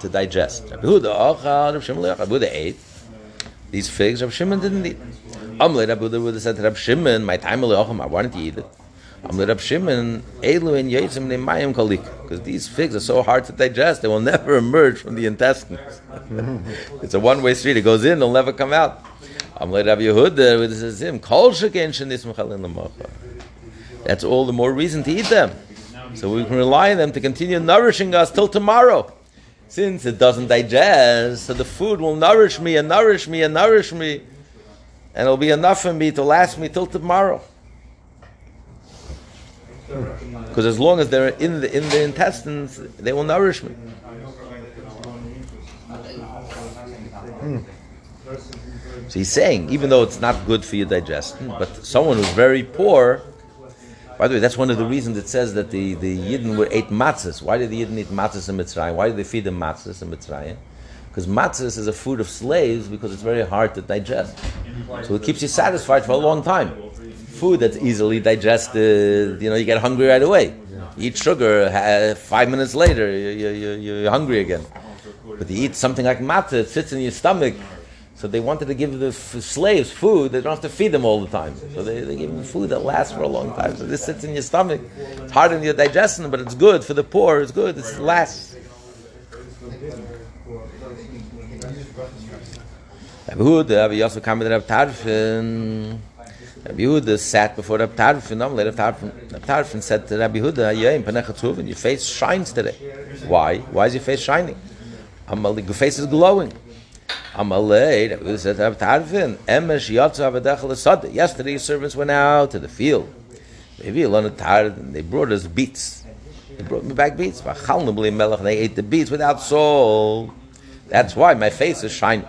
to 0.00 0.08
digest. 0.08 0.70
Rabbi 0.70 0.86
Yehuda, 0.86 1.10
Achal, 1.10 1.72
Rabbi 1.72 1.84
Shimon, 1.84 2.02
Rabbi 2.04 2.24
Yehuda 2.24 2.48
ate. 2.52 2.76
These 3.70 3.88
figs, 3.88 4.20
Rabbi 4.20 4.32
Shimon 4.32 4.60
didn't 4.60 4.84
eat. 4.84 4.98
Amle, 5.58 5.86
Rabbi 5.86 6.04
Yehuda 6.04 6.22
would 6.22 6.34
have 6.34 6.42
said 6.42 6.56
to 6.56 6.62
Rabbi 6.62 6.76
Shimon, 6.76 7.24
my 7.24 7.36
time 7.36 7.64
I 7.64 8.06
wanted 8.06 8.32
to 8.32 8.38
eat 8.38 8.58
it. 8.58 8.66
Amle, 9.24 9.46
Rabbi 9.46 9.60
Shimon, 9.60 10.22
Elu 10.42 10.78
and 10.80 10.90
Yitzim, 10.90 11.28
Nemayim 11.28 11.72
Kalik. 11.72 12.02
Because 12.22 12.42
these 12.42 12.66
figs 12.66 12.96
are 12.96 13.00
so 13.00 13.22
hard 13.22 13.44
to 13.44 13.52
digest, 13.52 14.02
they 14.02 14.08
will 14.08 14.20
never 14.20 14.56
emerge 14.64 14.98
from 14.98 15.14
the 15.14 15.26
intestines. 15.26 16.00
it's 17.02 17.14
a 17.14 17.20
one-way 17.20 17.54
street. 17.54 17.76
It 17.76 17.82
goes 17.82 18.04
in, 18.04 18.18
they'll 18.18 18.32
never 18.32 18.52
come 18.52 18.72
out. 18.72 19.04
Amle, 19.56 19.86
Rabbi 19.86 20.02
Yehuda, 20.02 20.58
would 20.58 20.70
have 20.70 20.94
said, 20.94 21.08
him, 21.08 21.20
Kol 21.20 21.50
Sheken 21.52 21.90
Shenis 21.90 22.26
Mechalin 22.26 22.62
L'mocha. 22.62 23.08
That's 24.04 24.24
all 24.24 24.46
the 24.46 24.52
more 24.52 24.72
reason 24.72 25.04
to 25.04 25.12
eat 25.12 25.26
them. 25.26 25.52
So 26.14 26.34
we 26.34 26.44
can 26.44 26.56
rely 26.56 26.90
on 26.90 26.96
them 26.96 27.12
to 27.12 27.20
continue 27.20 27.60
nourishing 27.60 28.14
us 28.14 28.32
till 28.32 28.48
tomorrow. 28.48 29.12
Since 29.70 30.04
it 30.04 30.18
doesn't 30.18 30.48
digest, 30.48 31.44
so 31.44 31.54
the 31.54 31.64
food 31.64 32.00
will 32.00 32.16
nourish 32.16 32.58
me 32.58 32.76
and 32.76 32.88
nourish 32.88 33.28
me 33.28 33.44
and 33.44 33.54
nourish 33.54 33.92
me, 33.92 34.20
and 35.14 35.22
it'll 35.22 35.36
be 35.36 35.50
enough 35.50 35.80
for 35.82 35.92
me 35.92 36.10
to 36.10 36.24
last 36.24 36.58
me 36.58 36.68
till 36.68 36.86
tomorrow. 36.86 37.40
Because 40.48 40.66
as 40.66 40.80
long 40.80 40.98
as 40.98 41.08
they're 41.08 41.28
in 41.28 41.60
the 41.60 41.72
in 41.72 41.88
the 41.88 42.02
intestines, 42.02 42.78
they 42.98 43.12
will 43.12 43.22
nourish 43.22 43.62
me. 43.62 43.72
So 49.06 49.18
he's 49.20 49.30
saying, 49.30 49.70
even 49.70 49.88
though 49.88 50.02
it's 50.02 50.20
not 50.20 50.46
good 50.46 50.64
for 50.64 50.74
your 50.74 50.86
digestion, 50.88 51.46
but 51.46 51.86
someone 51.86 52.16
who's 52.16 52.28
very 52.30 52.64
poor, 52.64 53.22
by 54.20 54.28
the 54.28 54.34
way, 54.34 54.38
that's 54.38 54.58
one 54.58 54.68
of 54.68 54.76
the 54.76 54.84
reasons 54.84 55.16
it 55.16 55.28
says 55.28 55.54
that 55.54 55.70
the, 55.70 55.94
the 55.94 56.14
Yidden 56.14 56.58
were 56.58 56.68
ate 56.70 56.88
matzahs. 56.88 57.40
Why 57.40 57.56
did 57.56 57.70
the 57.70 57.80
Yidden 57.82 57.96
eat 57.96 58.08
matzahs 58.08 58.50
in 58.50 58.58
Mitzrayim? 58.58 58.94
Why 58.94 59.08
did 59.08 59.16
they 59.16 59.24
feed 59.24 59.44
them 59.44 59.58
matzahs 59.58 60.02
in 60.02 60.10
Mitzrayim? 60.10 60.58
Because 61.08 61.26
matzahs 61.26 61.78
is 61.78 61.86
a 61.86 61.92
food 61.94 62.20
of 62.20 62.28
slaves 62.28 62.86
because 62.86 63.14
it's 63.14 63.22
very 63.22 63.40
hard 63.46 63.74
to 63.76 63.80
digest. 63.80 64.38
So 65.04 65.14
it 65.14 65.22
keeps 65.22 65.40
you 65.40 65.48
satisfied 65.48 66.04
for 66.04 66.12
a 66.12 66.18
long 66.18 66.42
time. 66.42 66.90
Food 67.28 67.60
that's 67.60 67.78
easily 67.78 68.20
digested, 68.20 69.40
you 69.40 69.48
know, 69.48 69.56
you 69.56 69.64
get 69.64 69.78
hungry 69.78 70.08
right 70.08 70.22
away. 70.22 70.54
Eat 70.98 71.16
sugar, 71.16 71.70
five 72.14 72.50
minutes 72.50 72.74
later, 72.74 73.10
you, 73.10 73.30
you, 73.30 73.48
you, 73.48 73.94
you're 73.94 74.10
hungry 74.10 74.40
again. 74.40 74.66
But 75.38 75.48
you 75.48 75.64
eat 75.64 75.74
something 75.74 76.04
like 76.04 76.18
matzah, 76.18 76.60
it 76.64 76.68
sits 76.68 76.92
in 76.92 77.00
your 77.00 77.10
stomach. 77.10 77.54
So 78.20 78.28
they 78.28 78.40
wanted 78.40 78.68
to 78.68 78.74
give 78.74 78.98
the 78.98 79.06
f- 79.06 79.40
slaves 79.40 79.90
food. 79.90 80.32
They 80.32 80.42
don't 80.42 80.52
have 80.52 80.60
to 80.60 80.68
feed 80.68 80.88
them 80.88 81.06
all 81.06 81.22
the 81.22 81.30
time. 81.30 81.56
So 81.72 81.82
they, 81.82 82.02
they 82.02 82.16
give 82.16 82.30
them 82.30 82.44
food 82.44 82.68
that 82.68 82.80
lasts 82.80 83.14
for 83.14 83.22
a 83.22 83.26
long 83.26 83.54
time. 83.54 83.74
So 83.76 83.86
this 83.86 84.04
sits 84.04 84.24
in 84.24 84.34
your 84.34 84.42
stomach. 84.42 84.82
It's 84.98 85.32
hard 85.32 85.52
in 85.52 85.62
your 85.62 85.72
digestion, 85.72 86.30
but 86.30 86.38
it's 86.38 86.54
good 86.54 86.84
for 86.84 86.92
the 86.92 87.02
poor. 87.02 87.40
It's 87.40 87.50
good. 87.50 87.78
It 87.78 87.98
lasts. 87.98 88.56
Rabbi 93.26 93.40
Yehuda, 93.40 93.70
Rabbi 93.70 93.94
Yosef 93.94 94.22
came 94.22 94.40
to 94.40 94.50
Rabbi 94.50 94.66
Tarfon. 94.66 95.98
Rabbi 96.66 96.82
Yehuda 96.82 97.18
sat 97.18 97.56
before 97.56 97.78
Rabbi 97.78 97.96
Tarfon. 97.96 98.36
Normally, 98.36 98.64
Rabbi 98.64 98.92
Tarfon, 99.38 99.82
said 99.82 100.06
to 100.08 100.18
Rabbi 100.18 100.40
Yehuda, 100.40 100.76
"Yaim 100.76 101.04
panecha 101.04 101.32
tzuvin, 101.32 101.66
your 101.66 101.74
face 101.74 102.04
shines 102.04 102.52
today. 102.52 102.76
Why? 103.26 103.60
Why 103.72 103.86
is 103.86 103.94
your 103.94 104.02
face 104.02 104.20
shining? 104.20 104.56
Your 105.26 105.72
face 105.72 105.98
is 105.98 106.04
glowing." 106.04 106.52
Tarfon. 108.76 109.38
Yesterday, 111.14 111.58
servants 111.58 111.96
went 111.96 112.10
out 112.10 112.50
to 112.50 112.58
the 112.58 112.68
field. 112.68 113.12
Maybe 113.82 114.04
tired, 114.36 114.76
and 114.76 114.94
they 114.94 115.00
brought 115.02 115.32
us 115.32 115.46
beets. 115.46 116.04
They 116.56 116.62
brought 116.64 116.84
me 116.84 116.92
back 116.94 117.16
beets. 117.16 117.40
They 117.40 118.58
ate 118.58 118.76
the 118.76 118.82
beets 118.82 119.10
without 119.10 119.40
salt. 119.40 120.30
That's 120.88 121.16
why 121.16 121.34
my 121.34 121.50
face 121.50 121.82
is 121.82 121.92
shining. 121.92 122.26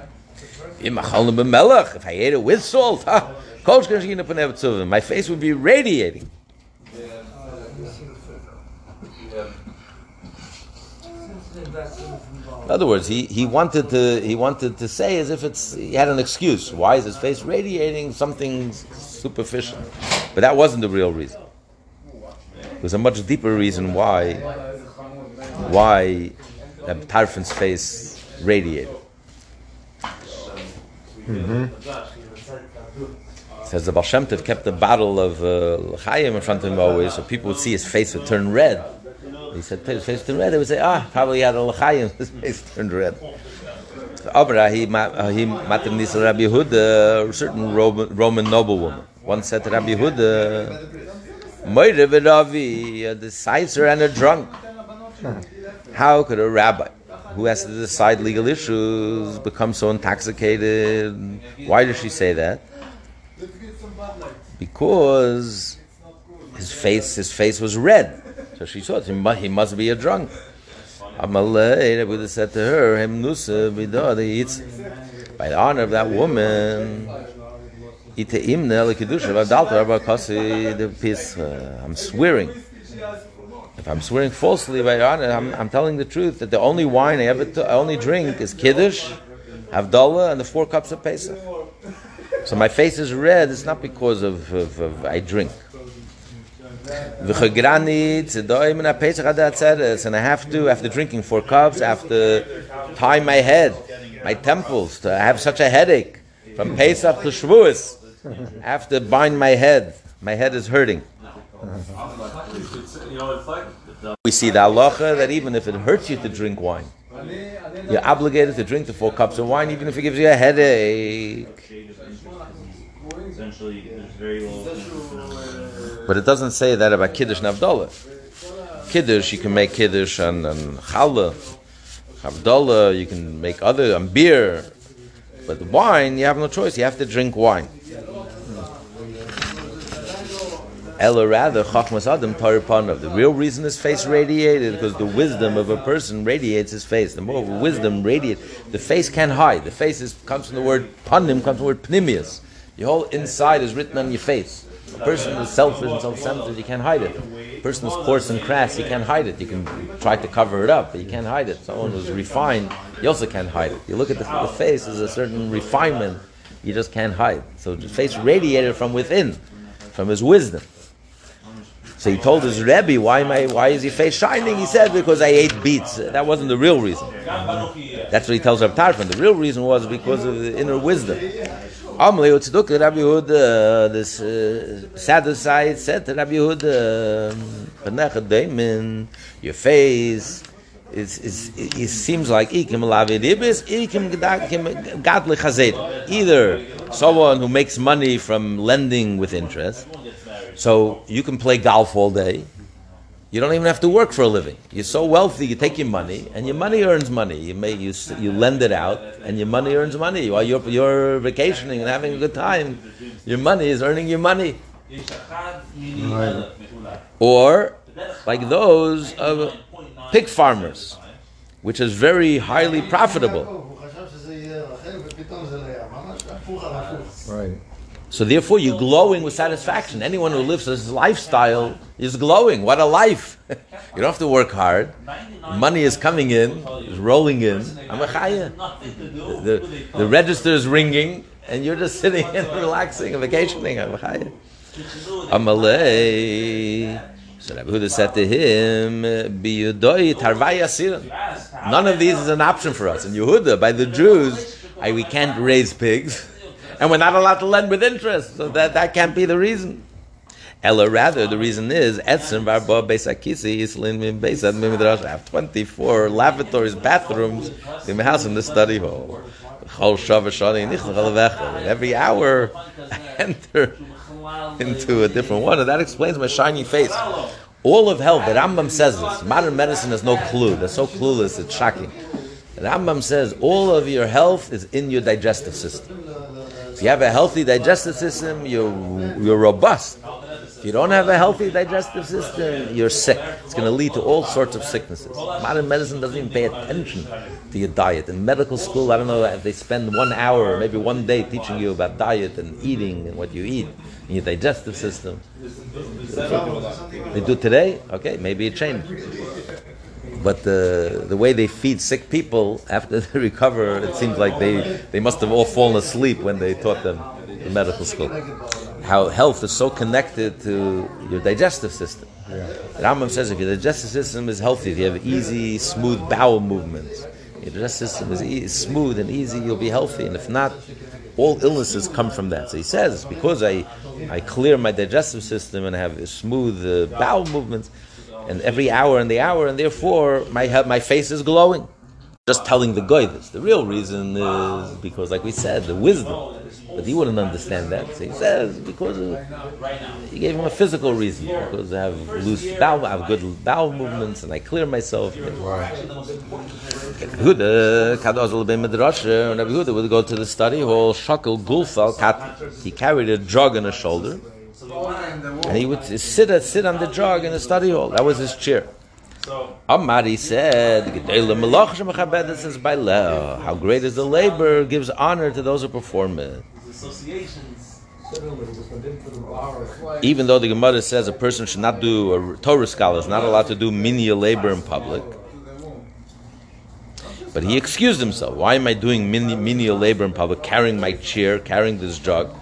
If 0.80 0.98
I 0.98 2.12
ate 2.12 2.34
it 2.34 2.42
with 2.44 2.64
salt, 2.64 3.06
my 3.06 5.00
face 5.02 5.30
would 5.30 5.40
be 5.40 5.54
radiating. 5.54 6.30
In 12.72 12.76
other 12.76 12.88
words, 12.88 13.06
he, 13.06 13.26
he 13.26 13.46
wanted 13.46 13.90
to 13.90 14.22
he 14.22 14.34
wanted 14.34 14.78
to 14.78 14.88
say 14.88 15.20
as 15.20 15.30
if 15.30 15.44
it's 15.44 15.74
he 15.74 15.94
had 15.94 16.08
an 16.08 16.20
excuse. 16.20 16.72
Why 16.72 16.96
is 16.96 17.04
his 17.04 17.18
face 17.18 17.44
radiating? 17.44 18.14
Something 18.14 18.72
superficial, 18.72 19.78
but 20.34 20.40
that 20.40 20.56
wasn't 20.56 20.80
the 20.80 20.88
real 20.88 21.12
reason. 21.12 21.42
There's 22.80 22.94
a 22.94 22.98
much 22.98 23.28
deeper 23.28 23.54
reason 23.54 23.94
why 23.94 24.36
why 25.76 26.32
Tarfon's 27.12 27.52
face 27.52 28.24
radiated. 28.42 28.96
Says 33.66 33.86
the 33.86 33.92
Baal 33.92 34.04
Shem 34.04 34.26
Tov 34.28 34.46
kept 34.46 34.66
a 34.66 34.72
bottle 34.72 35.20
of 35.20 35.44
uh, 35.44 36.12
in 36.16 36.40
front 36.40 36.64
of 36.64 36.72
him 36.72 36.80
always, 36.80 37.16
so 37.16 37.22
people 37.22 37.50
would 37.50 37.60
see 37.60 37.74
his 37.74 37.86
face 37.86 38.16
would 38.16 38.26
turn 38.26 38.54
red. 38.54 39.01
He 39.54 39.62
said, 39.62 39.80
his 39.80 40.06
face 40.06 40.26
turned 40.26 40.40
red. 40.40 40.54
They 40.54 40.58
would 40.58 40.68
say, 40.68 40.80
ah, 40.80 41.06
probably 41.12 41.42
had 41.42 41.56
a 41.56 41.62
l'chaim. 41.62 42.10
His 42.18 42.30
face 42.30 42.76
turned 42.76 42.92
red. 42.94 43.16
Aber 44.34 44.70
he 44.70 44.86
ma- 44.86 45.30
he 45.30 45.46
matem 45.46 45.98
Rabbi 45.98 46.42
Yehuda, 46.42 47.30
a 47.30 47.34
certain 47.34 47.74
Roman, 47.74 48.16
Roman 48.16 48.46
noblewoman. 48.46 49.04
One 49.24 49.44
said 49.44 49.64
to 49.64 49.72
Rabbi 49.72 49.96
Yehuda, 49.96 51.66
Moire 51.66 53.12
a 53.12 53.16
decider 53.16 53.88
and 53.88 54.02
a 54.02 54.10
drunk. 54.10 54.50
How 55.94 56.24
could 56.24 56.40
a 56.40 56.50
rabbi 56.50 56.88
who 57.36 57.46
has 57.46 57.66
to 57.66 57.72
decide 57.72 58.20
legal 58.22 58.48
issues 58.48 59.40
become 59.40 59.74
so 59.74 59.90
intoxicated? 59.90 61.40
Why 61.66 61.86
does 61.86 62.00
she 62.00 62.10
say 62.10 62.34
that? 62.34 62.62
Because 64.60 65.78
his 66.56 66.72
face, 66.72 67.16
his 67.16 67.32
face 67.32 67.60
was 67.60 67.78
red. 67.78 68.21
So 68.62 68.66
she 68.66 68.82
thought 68.82 69.06
he 69.06 69.12
must, 69.12 69.42
he 69.42 69.48
must 69.48 69.76
be 69.76 69.90
a 69.90 69.96
drunk. 69.96 70.30
Amalei, 71.18 71.98
Rabbi 71.98 72.12
Yehuda 72.12 72.28
said 72.30 72.54
to 72.54 72.60
her, 72.60 72.96
"Hem 72.96 73.24
nusa 73.24 73.72
b'dah 73.74 74.22
eats 74.22 74.62
by 75.36 75.50
the 75.50 75.58
honor 75.58 75.82
of 75.82 75.90
that 75.90 76.08
woman." 76.08 77.08
The 78.16 78.24
pischa. 80.94 81.40
Uh, 81.40 81.84
I'm 81.84 81.96
swearing. 81.96 82.50
If 83.80 83.88
I'm 83.88 84.00
swearing 84.00 84.30
falsely 84.30 84.84
by 84.84 85.02
honor, 85.02 85.32
I'm, 85.32 85.56
I'm 85.56 85.70
telling 85.70 85.98
the 85.98 86.06
truth 86.06 86.38
that 86.38 86.52
the 86.52 86.60
only 86.60 86.86
wine 86.86 87.20
I 87.20 87.26
ever 87.26 87.46
t- 87.46 87.64
I 87.64 87.74
only 87.74 87.98
drink 87.98 88.40
is 88.40 88.54
kiddush, 88.54 89.12
havdalah, 89.72 90.34
and 90.34 90.40
the 90.40 90.46
four 90.46 90.68
cups 90.68 90.92
of 90.92 91.02
Pesach. 91.02 91.40
So 92.46 92.56
my 92.56 92.68
face 92.68 93.00
is 93.00 93.12
red. 93.12 93.50
It's 93.50 93.66
not 93.66 93.82
because 93.82 94.22
of, 94.22 94.54
of, 94.54 94.80
of 94.80 95.04
I 95.06 95.20
drink. 95.20 95.50
V'chagrani 95.50 95.80
tzedoim 95.82 95.82
in 95.82 95.82
Pesach 95.82 96.70
ad 96.70 96.70
atzeres, 96.70 96.71
and 100.06 100.16
I 100.16 100.20
have 100.20 100.50
to 100.52 100.70
after 100.70 100.90
drinking 100.90 101.22
four 101.24 101.42
cups, 101.42 101.82
I 101.82 101.90
have 101.90 102.08
to 102.08 102.64
tie 102.96 103.20
my 103.20 103.36
head, 103.36 103.76
my 104.24 104.34
temples. 104.34 105.06
I 105.06 105.18
have 105.18 105.40
such 105.40 105.60
a 105.60 105.70
headache 105.70 106.20
from 106.56 106.76
Pesach 106.76 107.22
to 107.22 107.30
Shavuos. 107.30 107.98
I 108.64 108.70
have 108.70 108.88
to 108.90 109.00
bind 109.02 109.38
my 109.38 109.50
head. 109.50 109.96
My 110.22 110.36
head 110.36 110.54
is 110.56 110.68
hurting. 110.68 111.02
We 114.26 114.32
see 114.32 114.50
the 114.50 114.60
halacha 114.60 115.18
that 115.18 115.30
even 115.32 115.56
if 115.56 115.68
it 115.68 115.76
hurts 115.76 116.10
you 116.10 116.18
to 116.18 116.30
drink 116.30 116.60
wine, 116.60 116.86
you're 117.90 118.06
obligated 118.06 118.56
to 118.56 118.64
drink 118.64 118.88
the 118.88 118.94
four 118.94 119.12
cups 119.12 119.38
of 119.38 119.48
wine, 119.48 119.70
even 119.72 119.88
if 119.88 119.98
it 119.98 120.02
gives 120.02 120.18
you 120.18 120.28
a 120.28 120.36
headache. 120.36 121.48
Essentially, 123.30 123.82
there's 123.82 124.12
very 124.12 124.42
little. 124.42 125.71
But 126.08 126.18
it 126.18 126.26
doesn't 126.26 126.52
say 126.52 126.76
that 126.76 126.94
about 126.94 127.14
Kiddush 127.14 127.42
and 127.42 127.48
Havdalah. 127.48 128.90
Kiddush, 128.90 129.32
you 129.32 129.38
can 129.38 129.54
make 129.54 129.74
Kiddush 129.74 130.20
and, 130.20 130.46
and 130.46 130.78
Challah. 130.78 131.34
Havdalah, 132.22 132.98
you 133.00 133.06
can 133.06 133.40
make 133.40 133.62
other, 133.62 133.96
and 133.96 134.14
beer. 134.14 134.66
But 135.48 135.62
wine, 135.62 136.18
you 136.18 136.26
have 136.26 136.38
no 136.38 136.48
choice. 136.48 136.78
You 136.78 136.84
have 136.84 136.98
to 136.98 137.06
drink 137.06 137.36
wine. 137.36 137.66
Hmm. 137.66 138.82
Ella 141.02 141.26
rather, 141.28 141.64
Chachmas 141.64 142.06
Adam 142.06 142.36
Taripanav. 142.36 143.02
The 143.02 143.10
real 143.10 143.34
reason 143.34 143.64
his 143.64 143.80
face 143.80 144.06
radiated 144.06 144.74
because 144.74 144.94
the 144.96 145.06
wisdom 145.06 145.58
of 145.58 145.72
a 145.72 145.78
person 145.78 146.24
radiates 146.24 146.72
his 146.72 146.86
face. 146.86 147.16
The 147.16 147.22
more 147.22 147.44
wisdom 147.44 148.04
radiates, 148.04 148.42
the 148.72 148.78
face 148.78 149.10
can't 149.10 149.32
hide. 149.32 149.64
The 149.64 149.72
face 149.72 150.00
is, 150.00 150.14
comes 150.28 150.46
from 150.46 150.58
the 150.58 150.62
word 150.62 150.90
panim, 151.06 151.44
comes 151.44 151.58
from 151.58 151.58
the 151.58 151.64
word 151.64 151.82
pnimius. 151.82 152.42
Your 152.78 152.88
whole 152.90 153.04
inside 153.06 153.62
is 153.62 153.74
written 153.74 153.98
on 153.98 154.12
your 154.12 154.20
face. 154.20 154.68
A 154.96 155.00
person 155.00 155.36
who's 155.36 155.50
selfish 155.50 155.90
and 155.90 156.02
self-centered, 156.02 156.58
you 156.58 156.64
can't 156.64 156.82
hide 156.82 157.02
it. 157.02 157.16
A 157.16 157.62
person 157.62 157.90
who's 157.90 158.06
coarse 158.06 158.30
and 158.30 158.42
crass, 158.42 158.78
you 158.78 158.86
can't 158.86 159.04
hide 159.04 159.28
it. 159.28 159.40
You 159.40 159.48
can 159.48 159.66
try 160.00 160.16
to 160.16 160.28
cover 160.28 160.64
it 160.64 160.70
up, 160.70 160.92
but 160.92 161.02
you 161.02 161.10
can't 161.10 161.26
hide 161.26 161.50
it. 161.50 161.58
Someone 161.64 161.92
who's 161.92 162.12
refined, 162.12 162.72
you 163.02 163.08
also 163.08 163.26
can't 163.26 163.50
hide 163.50 163.72
it. 163.72 163.82
You 163.88 163.96
look 163.96 164.10
at 164.10 164.18
the, 164.18 164.24
the 164.24 164.48
face, 164.48 164.86
there's 164.86 165.00
a 165.00 165.08
certain 165.08 165.50
refinement 165.50 166.20
you 166.64 166.74
just 166.74 166.92
can't 166.92 167.14
hide. 167.14 167.44
So 167.58 167.76
the 167.76 167.90
face 167.90 168.18
radiated 168.18 168.76
from 168.76 168.94
within, 168.94 169.34
from 169.94 170.08
his 170.10 170.24
wisdom. 170.24 170.62
So 171.98 172.10
he 172.10 172.18
told 172.18 172.42
his 172.42 172.64
Rebbe, 172.64 173.00
why, 173.00 173.20
am 173.20 173.32
I, 173.32 173.46
why 173.46 173.68
is 173.68 173.84
your 173.84 173.94
face 173.94 174.18
shining? 174.18 174.58
He 174.58 174.66
said, 174.66 174.92
because 174.92 175.22
I 175.22 175.28
ate 175.28 175.54
beets. 175.64 175.98
That 175.98 176.26
wasn't 176.26 176.50
the 176.50 176.58
real 176.58 176.82
reason. 176.82 177.08
That's 177.26 178.28
what 178.28 178.34
he 178.34 178.40
tells 178.40 178.62
Rabbi 178.62 178.74
Tarfon. 178.74 179.08
The 179.12 179.22
real 179.22 179.36
reason 179.36 179.62
was 179.64 179.86
because 179.86 180.26
of 180.26 180.40
the 180.40 180.58
inner 180.58 180.80
wisdom. 180.80 181.20
Amli 182.02 182.32
Utzeduk, 182.32 182.80
Rabbi 182.80 182.98
Yehuda, 182.98 183.94
this 183.94 184.20
uh, 184.22 184.88
Sadducite 184.96 185.78
said 185.78 186.04
to 186.08 186.16
Rabbi 186.16 186.32
Yehuda, 186.32 187.32
Daimin, 188.28 189.06
your 189.44 189.54
face, 189.54 190.42
is, 190.92 191.20
is, 191.20 191.52
it 191.56 191.90
seems 191.90 192.32
like 192.32 192.50
ikim 192.50 192.82
lavid 192.82 193.24
ibis, 193.24 193.62
ikim 193.70 194.10
gadli 195.04 195.36
chazed. 195.36 196.10
Either 196.10 196.66
someone 196.92 197.38
who 197.38 197.48
makes 197.48 197.78
money 197.78 198.18
from 198.18 198.58
lending 198.58 199.20
with 199.20 199.32
interest, 199.32 199.86
so 200.56 201.04
you 201.06 201.22
can 201.22 201.38
play 201.38 201.60
golf 201.60 201.96
all 201.96 202.10
day. 202.10 202.44
You 203.32 203.40
don't 203.40 203.54
even 203.54 203.66
have 203.66 203.80
to 203.80 203.88
work 203.88 204.12
for 204.12 204.24
a 204.24 204.28
living. 204.28 204.58
You're 204.74 204.84
so 204.84 205.06
wealthy, 205.06 205.48
you 205.48 205.56
take 205.56 205.78
your 205.78 205.88
money, 205.88 206.28
and 206.34 206.46
your 206.46 206.56
money 206.56 206.84
earns 206.84 207.10
money. 207.10 207.38
You 207.40 207.54
may 207.54 207.72
you, 207.72 207.94
you 208.20 208.34
lend 208.34 208.62
it 208.62 208.74
out, 208.74 209.00
and 209.24 209.38
your 209.38 209.48
money 209.48 209.74
earns 209.74 209.96
money. 209.96 210.30
While 210.30 210.44
you're, 210.44 210.62
you're 210.68 211.20
vacationing 211.20 211.80
and 211.80 211.88
having 211.88 212.14
a 212.14 212.18
good 212.18 212.34
time, 212.34 212.78
your 213.26 213.38
money 213.38 213.70
is 213.70 213.82
earning 213.82 214.10
your 214.10 214.20
money. 214.20 214.60
Or 217.20 217.78
like 218.28 218.50
those 218.50 219.14
of 219.14 219.54
pig 220.12 220.28
farmers, 220.28 220.98
which 221.62 221.80
is 221.80 221.94
very 221.94 222.38
highly 222.38 222.82
profitable. 222.82 223.61
So 228.12 228.26
therefore, 228.26 228.60
you're 228.60 228.78
glowing 228.78 229.24
with 229.24 229.34
satisfaction. 229.34 230.04
Anyone 230.04 230.34
who 230.34 230.40
lives 230.40 230.66
this 230.66 230.90
lifestyle 230.90 231.80
is 231.98 232.18
glowing. 232.18 232.62
What 232.62 232.82
a 232.82 232.86
life! 232.86 233.38
you 233.50 233.56
don't 233.96 234.04
have 234.04 234.18
to 234.20 234.28
work 234.28 234.52
hard. 234.52 234.94
Money 235.56 235.84
is 235.84 235.96
coming 235.96 236.32
in, 236.32 236.52
is 236.92 237.00
rolling 237.00 237.42
in. 237.42 237.62
I'm 237.90 238.02
a 238.02 238.08
chaya. 238.08 238.52
The, 239.44 239.88
the 239.98 240.06
register 240.06 240.50
is 240.50 240.68
ringing, 240.68 241.24
and 241.48 241.64
you're 241.64 241.78
just 241.78 242.02
sitting 242.02 242.26
and 242.36 242.48
relaxing 242.50 243.14
and 243.14 243.22
vacationing. 243.22 243.80
I'm 243.80 243.94
a 243.94 243.98
chaya. 243.98 244.30
Amalei. 245.32 247.02
So 247.40 247.56
Rabbi 247.56 247.72
Huda 247.72 247.90
said 247.90 248.14
to 248.16 248.28
him. 248.28 249.02
None 251.72 251.88
of 251.88 251.98
these 251.98 252.20
is 252.20 252.28
an 252.28 252.42
option 252.42 252.74
for 252.74 252.90
us. 252.90 253.06
In 253.06 253.14
Yehuda, 253.14 253.58
by 253.60 253.72
the 253.72 253.86
Jews, 253.86 254.58
I, 254.82 254.92
we 254.92 255.04
can't 255.04 255.40
raise 255.40 255.74
pigs, 255.74 256.28
and 256.82 256.90
we're 256.90 256.98
not 256.98 257.16
allowed 257.16 257.36
to 257.36 257.46
lend 257.46 257.70
with 257.70 257.84
interest. 257.84 258.36
So 258.36 258.50
that, 258.50 258.74
that 258.74 258.96
can't 258.96 259.14
be 259.16 259.26
the 259.26 259.38
reason. 259.38 259.84
Ella, 260.64 260.90
rather, 260.90 261.28
the 261.28 261.38
reason 261.38 261.72
is 261.72 262.00
Etzim 262.00 262.44
Barba 262.46 262.82
Beisakisi 262.82 263.60
Islin 263.60 264.00
Min 264.00 264.20
Beisad 264.20 264.56
Midrash. 264.56 265.02
I 265.02 265.10
have 265.10 265.24
24 265.30 266.10
lavatories, 266.10 266.76
bathrooms 266.76 267.52
in 267.88 267.98
my 267.98 268.04
house 268.04 268.26
in 268.26 268.34
the 268.34 268.42
study 268.42 268.80
hall. 268.80 269.22
Every 271.68 271.96
hour, 271.96 272.52
I 272.92 273.00
enter 273.20 273.78
into 274.60 275.04
a 275.04 275.08
different 275.08 275.44
one, 275.44 275.60
and 275.60 275.70
that 275.70 275.82
explains 275.82 276.18
my 276.18 276.28
shiny 276.28 276.64
face. 276.64 276.92
All 277.64 277.92
of 277.92 278.00
health, 278.00 278.26
the 278.26 278.34
Rambam 278.34 278.72
says 278.72 279.00
this. 279.00 279.24
Modern 279.24 279.56
medicine 279.56 279.92
has 279.92 280.04
no 280.04 280.18
clue. 280.30 280.56
They're 280.56 280.68
so 280.68 280.88
clueless, 280.88 281.40
it's 281.40 281.56
shocking. 281.56 281.92
The 282.56 282.62
Rambam 282.62 283.04
says 283.04 283.36
all 283.40 283.74
of 283.76 283.88
your 283.88 284.08
health 284.08 284.52
is 284.52 284.66
in 284.66 284.92
your 284.92 285.02
digestive 285.02 285.56
system. 285.56 286.01
If 286.82 286.86
you 286.86 286.90
have 286.90 287.04
a 287.04 287.12
healthy 287.12 287.44
digestive 287.44 287.94
system, 287.94 288.44
you're, 288.44 288.74
you're 289.22 289.38
robust. 289.38 290.00
If 290.58 290.66
you 290.66 290.72
don't 290.72 290.90
have 290.90 291.10
a 291.10 291.16
healthy 291.16 291.52
digestive 291.52 292.08
system, 292.08 292.76
you're 292.76 292.90
sick. 292.90 293.20
It's 293.46 293.54
going 293.54 293.66
to 293.66 293.72
lead 293.72 293.94
to 293.94 294.02
all 294.02 294.24
sorts 294.24 294.56
of 294.56 294.64
sicknesses. 294.64 295.16
Modern 295.16 295.68
medicine 295.68 296.02
doesn't 296.02 296.18
even 296.18 296.32
pay 296.32 296.46
attention 296.46 297.06
to 297.52 297.60
your 297.60 297.68
diet. 297.68 298.10
In 298.10 298.26
medical 298.26 298.58
school, 298.58 298.92
I 298.92 298.98
don't 298.98 299.06
know, 299.06 299.24
if 299.26 299.44
they 299.44 299.52
spend 299.52 299.96
one 299.96 300.12
hour 300.12 300.56
or 300.56 300.58
maybe 300.58 300.78
one 300.78 301.06
day 301.06 301.22
teaching 301.22 301.60
you 301.60 301.70
about 301.70 302.00
diet 302.00 302.40
and 302.40 302.60
eating 302.64 303.08
and 303.08 303.16
what 303.16 303.32
you 303.32 303.46
eat 303.46 303.68
in 304.10 304.16
your 304.16 304.26
digestive 304.26 304.76
system. 304.76 305.22
They 307.14 307.22
do 307.22 307.36
today? 307.36 307.80
Okay, 307.92 308.18
maybe 308.18 308.48
it 308.48 308.56
changed. 308.56 308.88
But 310.24 310.44
the, 310.44 311.06
the 311.08 311.18
way 311.18 311.34
they 311.34 311.48
feed 311.48 311.82
sick 311.82 312.10
people 312.10 312.62
after 312.70 313.00
they 313.02 313.20
recover, 313.20 313.78
it 313.78 313.96
seems 313.96 314.18
like 314.18 314.38
they, 314.40 314.80
they 314.92 315.00
must 315.00 315.20
have 315.22 315.32
all 315.32 315.46
fallen 315.46 315.76
asleep 315.76 316.20
when 316.20 316.40
they 316.40 316.54
taught 316.54 316.84
them 316.84 317.00
in 317.28 317.54
medical 317.54 317.86
school. 317.86 318.10
How 318.84 319.10
health 319.10 319.44
is 319.44 319.52
so 319.52 319.70
connected 319.70 320.40
to 320.42 320.90
your 321.10 321.22
digestive 321.22 321.72
system. 321.72 322.08
The 322.28 322.80
Rambam 322.80 323.10
says 323.10 323.32
if 323.32 323.40
your 323.40 323.56
digestive 323.56 323.90
system 323.90 324.30
is 324.30 324.40
healthy, 324.40 324.72
if 324.72 324.78
you 324.78 324.86
have 324.86 325.06
easy, 325.06 325.58
smooth 325.58 326.10
bowel 326.10 326.40
movements, 326.40 327.06
your 327.42 327.52
digestive 327.52 327.90
system 327.90 328.12
is 328.12 328.24
e- 328.24 328.48
smooth 328.48 329.00
and 329.00 329.10
easy, 329.10 329.40
you'll 329.40 329.58
be 329.58 329.70
healthy. 329.70 330.06
And 330.06 330.16
if 330.16 330.30
not, 330.30 330.54
all 331.18 331.44
illnesses 331.44 331.88
come 331.88 332.10
from 332.10 332.30
that. 332.30 332.50
So 332.50 332.58
he 332.58 332.64
says, 332.64 333.06
because 333.06 333.44
I, 333.44 333.66
I 334.10 334.20
clear 334.22 334.58
my 334.58 334.72
digestive 334.72 335.24
system 335.24 335.66
and 335.66 335.76
have 335.76 336.08
smooth 336.08 336.92
uh, 336.94 336.98
bowel 336.98 337.26
movements, 337.26 337.70
and 338.32 338.42
every 338.42 338.72
hour 338.72 338.94
and 339.02 339.10
the 339.12 339.20
hour, 339.20 339.48
and 339.48 339.60
therefore 339.60 340.26
my 340.32 340.46
my 340.64 340.80
face 340.80 341.12
is 341.12 341.22
glowing. 341.32 341.68
Just 342.28 342.46
telling 342.46 342.76
the 342.76 342.86
guy 342.94 343.06
this. 343.08 343.30
The 343.30 343.42
real 343.42 343.66
reason 343.66 344.16
is 344.16 344.72
because, 344.88 345.10
like 345.14 345.24
we 345.24 345.34
said, 345.46 345.60
the 345.64 345.76
wisdom. 345.76 346.20
But 346.76 346.86
he 346.86 346.94
wouldn't 346.94 347.20
understand 347.20 347.72
that. 347.74 347.86
So 347.96 348.06
he 348.06 348.14
says 348.14 348.58
because 348.60 348.98
of, 348.98 349.10
he 350.12 350.20
gave 350.20 350.36
him 350.36 350.46
a 350.46 350.50
physical 350.50 350.94
reason 350.94 351.26
because 351.28 351.74
I 351.74 351.82
have 351.88 352.00
loose 352.26 352.46
bowel, 352.60 352.86
I 352.86 352.92
have 352.96 353.08
good 353.08 353.44
bowel 353.44 353.74
movements, 353.74 354.24
and 354.24 354.32
I 354.32 354.40
clear 354.40 354.66
myself. 354.66 355.16
Ben 355.16 355.26
Midrasha, 358.66 359.32
and 359.32 359.40
Rabbi 359.40 359.52
Yehuda 359.52 359.74
would 359.74 359.90
go 359.90 360.02
to 360.02 360.16
the 360.16 360.26
study 360.26 360.62
hall, 360.62 360.94
shakel 360.94 361.38
gulfal 361.40 361.98
kat. 361.98 362.18
He 362.64 362.72
carried 362.72 363.10
a 363.10 363.18
jug 363.18 363.58
on 363.58 363.66
his 363.66 363.76
shoulder, 363.76 364.20
and 364.74 365.58
he 365.58 365.66
would 365.66 365.84
sit 365.84 366.32
uh, 366.32 366.40
sit 366.40 366.66
on 366.66 366.80
the 366.80 366.88
jug 366.88 367.26
in 367.26 367.32
the 367.32 367.40
study 367.40 367.72
hall. 367.72 367.90
That 367.90 368.06
was 368.06 368.18
his 368.18 368.36
chair. 368.36 368.68
Amari 369.70 370.16
said, 370.16 370.94
"Gedele 370.94 371.36
melach 371.38 371.76
shemachabed 371.76 372.36
says 372.38 372.58
by 372.58 372.76
leo. 372.76 373.38
How 373.38 373.54
great 373.54 373.84
is 373.84 373.96
the 373.96 374.06
labor 374.06 374.64
gives 374.64 374.90
honor 374.90 375.30
to 375.32 375.42
those 375.42 375.62
who 375.62 375.68
perform 375.68 376.20
it. 376.20 376.44
Even 380.02 380.28
though 380.28 380.40
the 380.40 380.48
Gemara 380.48 380.82
says 380.82 381.08
a 381.08 381.14
person 381.14 381.46
should 381.46 381.62
not 381.62 381.80
do, 381.80 382.34
a 382.34 382.38
Torah 382.38 382.68
scholar 382.68 383.00
is 383.00 383.08
not 383.08 383.24
allowed 383.24 383.48
to 383.48 383.56
do 383.56 383.72
menial 383.72 384.18
labor 384.18 384.50
in 384.50 384.62
public, 384.62 385.04
but 387.34 387.44
he 387.44 387.56
excused 387.56 388.00
himself. 388.00 388.36
Why 388.36 388.56
am 388.56 388.68
I 388.68 388.74
doing 388.74 389.12
meni- 389.12 389.38
menial 389.38 389.78
labor 389.78 390.04
in 390.04 390.12
public, 390.12 390.44
carrying 390.44 390.80
my 390.80 390.94
chair, 390.94 391.40
carrying 391.40 391.78
this 391.78 392.00
jug? 392.00 392.36